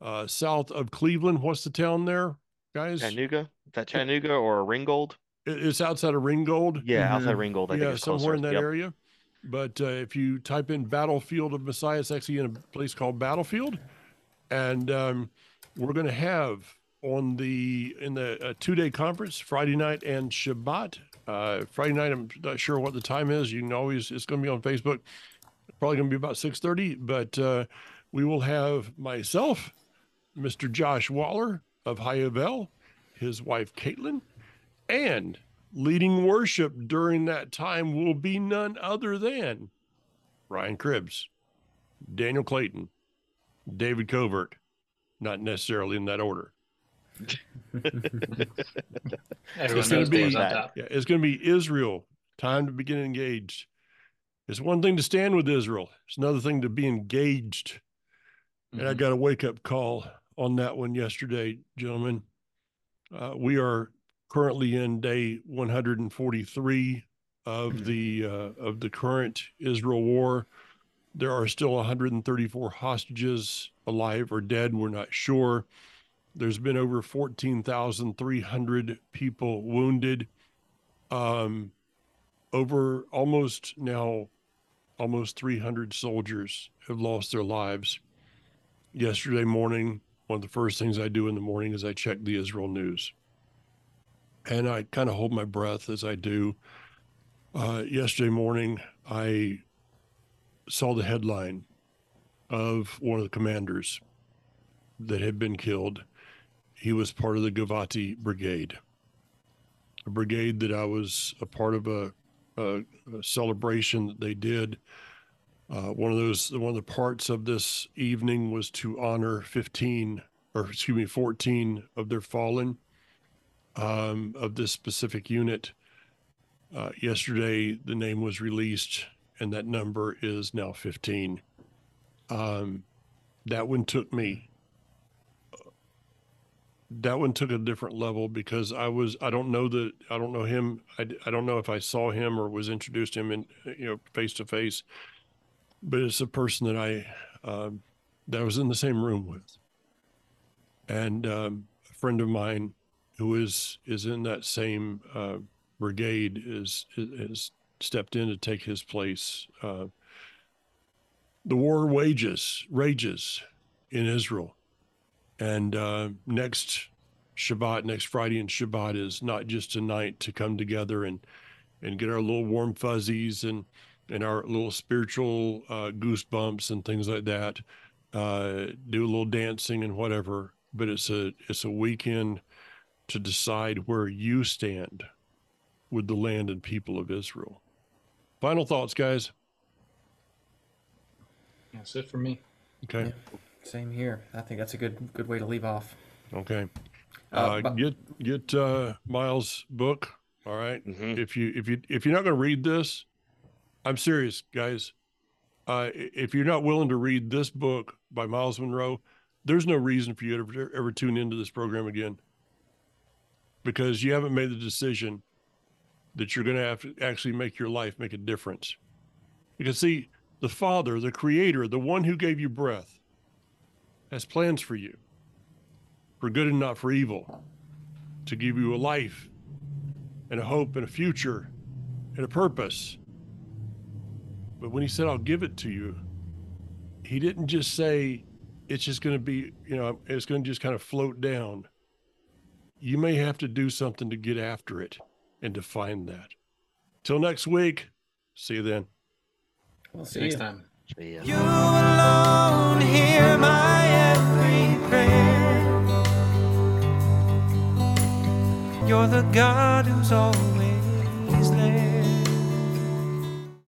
[0.00, 1.40] uh, south of Cleveland.
[1.42, 2.34] What's the town there,
[2.74, 3.00] guys?
[3.00, 3.40] Chattanooga?
[3.66, 5.16] Is that Chattanooga or Ringgold?
[5.46, 6.82] It's outside of Ringgold.
[6.84, 7.38] Yeah, outside Mhm.
[7.38, 7.72] Ringgold.
[7.72, 8.62] I yeah, somewhere in that Yep.
[8.62, 8.94] area.
[9.44, 13.18] But uh, if you type in Battlefield of Messiah, it's actually in a place called
[13.18, 13.78] Battlefield,
[14.50, 15.30] and um,
[15.76, 16.66] we're going to have
[17.02, 20.98] on the in the uh, two day conference Friday night and Shabbat.
[21.26, 23.52] Uh, Friday night, I'm not sure what the time is.
[23.52, 25.00] You can always it's going to be on Facebook.
[25.80, 27.64] Probably going to be about six thirty, but uh,
[28.12, 29.72] we will have myself,
[30.38, 30.70] Mr.
[30.70, 32.70] Josh Waller of Hyavel,
[33.14, 34.20] his wife Caitlin,
[34.88, 35.38] and
[35.74, 39.70] leading worship during that time will be none other than
[40.48, 41.24] Ryan Cribbs,
[42.14, 42.88] Daniel Clayton,
[43.76, 44.54] David Covert,
[45.20, 46.52] not necessarily in that order.
[49.56, 50.52] It's gonna be- Dave's on that.
[50.52, 50.72] top.
[50.76, 52.04] Yeah, it's going to be Israel.
[52.38, 53.66] Time to begin engaged.
[54.46, 55.88] It's one thing to stand with Israel.
[56.06, 57.80] It's another thing to be engaged.
[58.72, 58.98] And I Mhm.
[58.98, 62.22] got a wake up call on that one yesterday, gentlemen.
[63.12, 63.90] Uh, we are
[64.28, 67.04] currently in day 143
[67.46, 70.46] of the uh, of the current Israel war.
[71.14, 74.74] There are still 134 hostages alive or dead.
[74.74, 75.66] We're not sure.
[76.34, 80.26] There's been over 14,300 people wounded.
[81.10, 81.72] Um,
[82.52, 84.28] over almost now,
[84.98, 88.00] almost 300 soldiers have lost their lives
[88.94, 92.18] yesterday morning, one of the first things I do in the morning is I check
[92.22, 93.12] the Israel news.
[94.48, 96.54] And I kind of hold my breath as I do.
[97.54, 98.78] Uh, yesterday morning,
[99.08, 99.60] I
[100.68, 101.64] saw the headline
[102.48, 104.00] of one of the commanders
[105.00, 106.04] that had been killed.
[106.74, 108.78] He was part of the Givati Brigade,
[110.06, 112.12] a brigade that I was a part of a,
[112.56, 112.82] a,
[113.22, 114.78] celebration that they did
[115.70, 120.22] uh, one of those, one of the parts of this evening was to honor 15,
[120.54, 122.78] or excuse me, 14 of their fallen
[123.76, 125.72] um, of this specific unit.
[126.74, 129.06] Uh, yesterday, the name was released,
[129.40, 131.40] and that number is now 15.
[132.28, 132.84] Um,
[133.46, 134.50] that one took me.
[136.90, 140.32] That one took a different level because I was, I don't know that, I don't
[140.32, 140.82] know him.
[140.98, 143.46] I, I don't know if I saw him or was introduced to him in,
[143.78, 144.82] you know, face to face
[145.84, 147.06] but it's a person that I
[147.48, 147.82] um,
[148.26, 149.58] that I was in the same room with,
[150.88, 152.72] and um, a friend of mine
[153.18, 155.36] who is is in that same uh,
[155.78, 159.46] brigade is is stepped in to take his place.
[159.62, 159.86] Uh,
[161.44, 163.42] the war wages rages
[163.90, 164.56] in Israel,
[165.38, 166.88] and uh, next
[167.36, 171.20] Shabbat, next Friday and Shabbat is not just a night to come together and
[171.82, 173.64] and get our little warm fuzzies and
[174.08, 177.58] and our little spiritual uh, goosebumps and things like that.
[178.12, 182.40] Uh, do a little dancing and whatever, but it's a it's a weekend
[183.08, 185.02] to decide where you stand
[185.90, 187.60] with the land and people of Israel.
[188.40, 189.32] Final thoughts, guys.
[191.72, 192.40] That's it for me.
[192.84, 193.12] Okay,
[193.64, 194.22] Same here.
[194.32, 195.94] I think that's a good good way to leave off.
[196.32, 196.68] okay.
[197.32, 200.10] Uh, Uh, but- get get uh, Myles' book.
[200.46, 200.84] All right.
[200.86, 201.18] Mhm.
[201.18, 203.04] If you if you if you're not going to read this,
[203.84, 204.92] I'm serious, guys.
[205.66, 209.00] Uh, if you're not willing to read this book by Myles Munroe,
[209.46, 212.18] there's no reason for you to ever, ever tune into this program again
[213.62, 215.22] because you haven't made the decision
[216.14, 218.76] that you're going to have to actually make your life make a difference.
[219.56, 220.10] Because, see,
[220.40, 223.00] the Father, the Creator, the one who gave you breath,
[224.10, 224.96] has plans for you
[226.24, 227.44] for good and not for evil,
[228.24, 229.28] to give you a life
[230.30, 231.50] and a hope and a future
[232.16, 232.96] and a purpose.
[234.58, 235.96] But when he said, I'll give it to you,
[237.04, 238.24] he didn't just say,
[238.68, 241.68] it's just going to be, you know, it's going to just kind of float down.
[242.80, 244.96] You may have to do something to get after it
[245.42, 246.28] and to find that.
[247.02, 247.90] Till next week,
[248.34, 248.86] see you then.
[249.92, 250.38] We'll see Next you.
[250.38, 250.64] time.
[250.98, 251.22] See ya.
[251.22, 253.73] You alone hear my
[258.86, 260.63] You're the God who's always.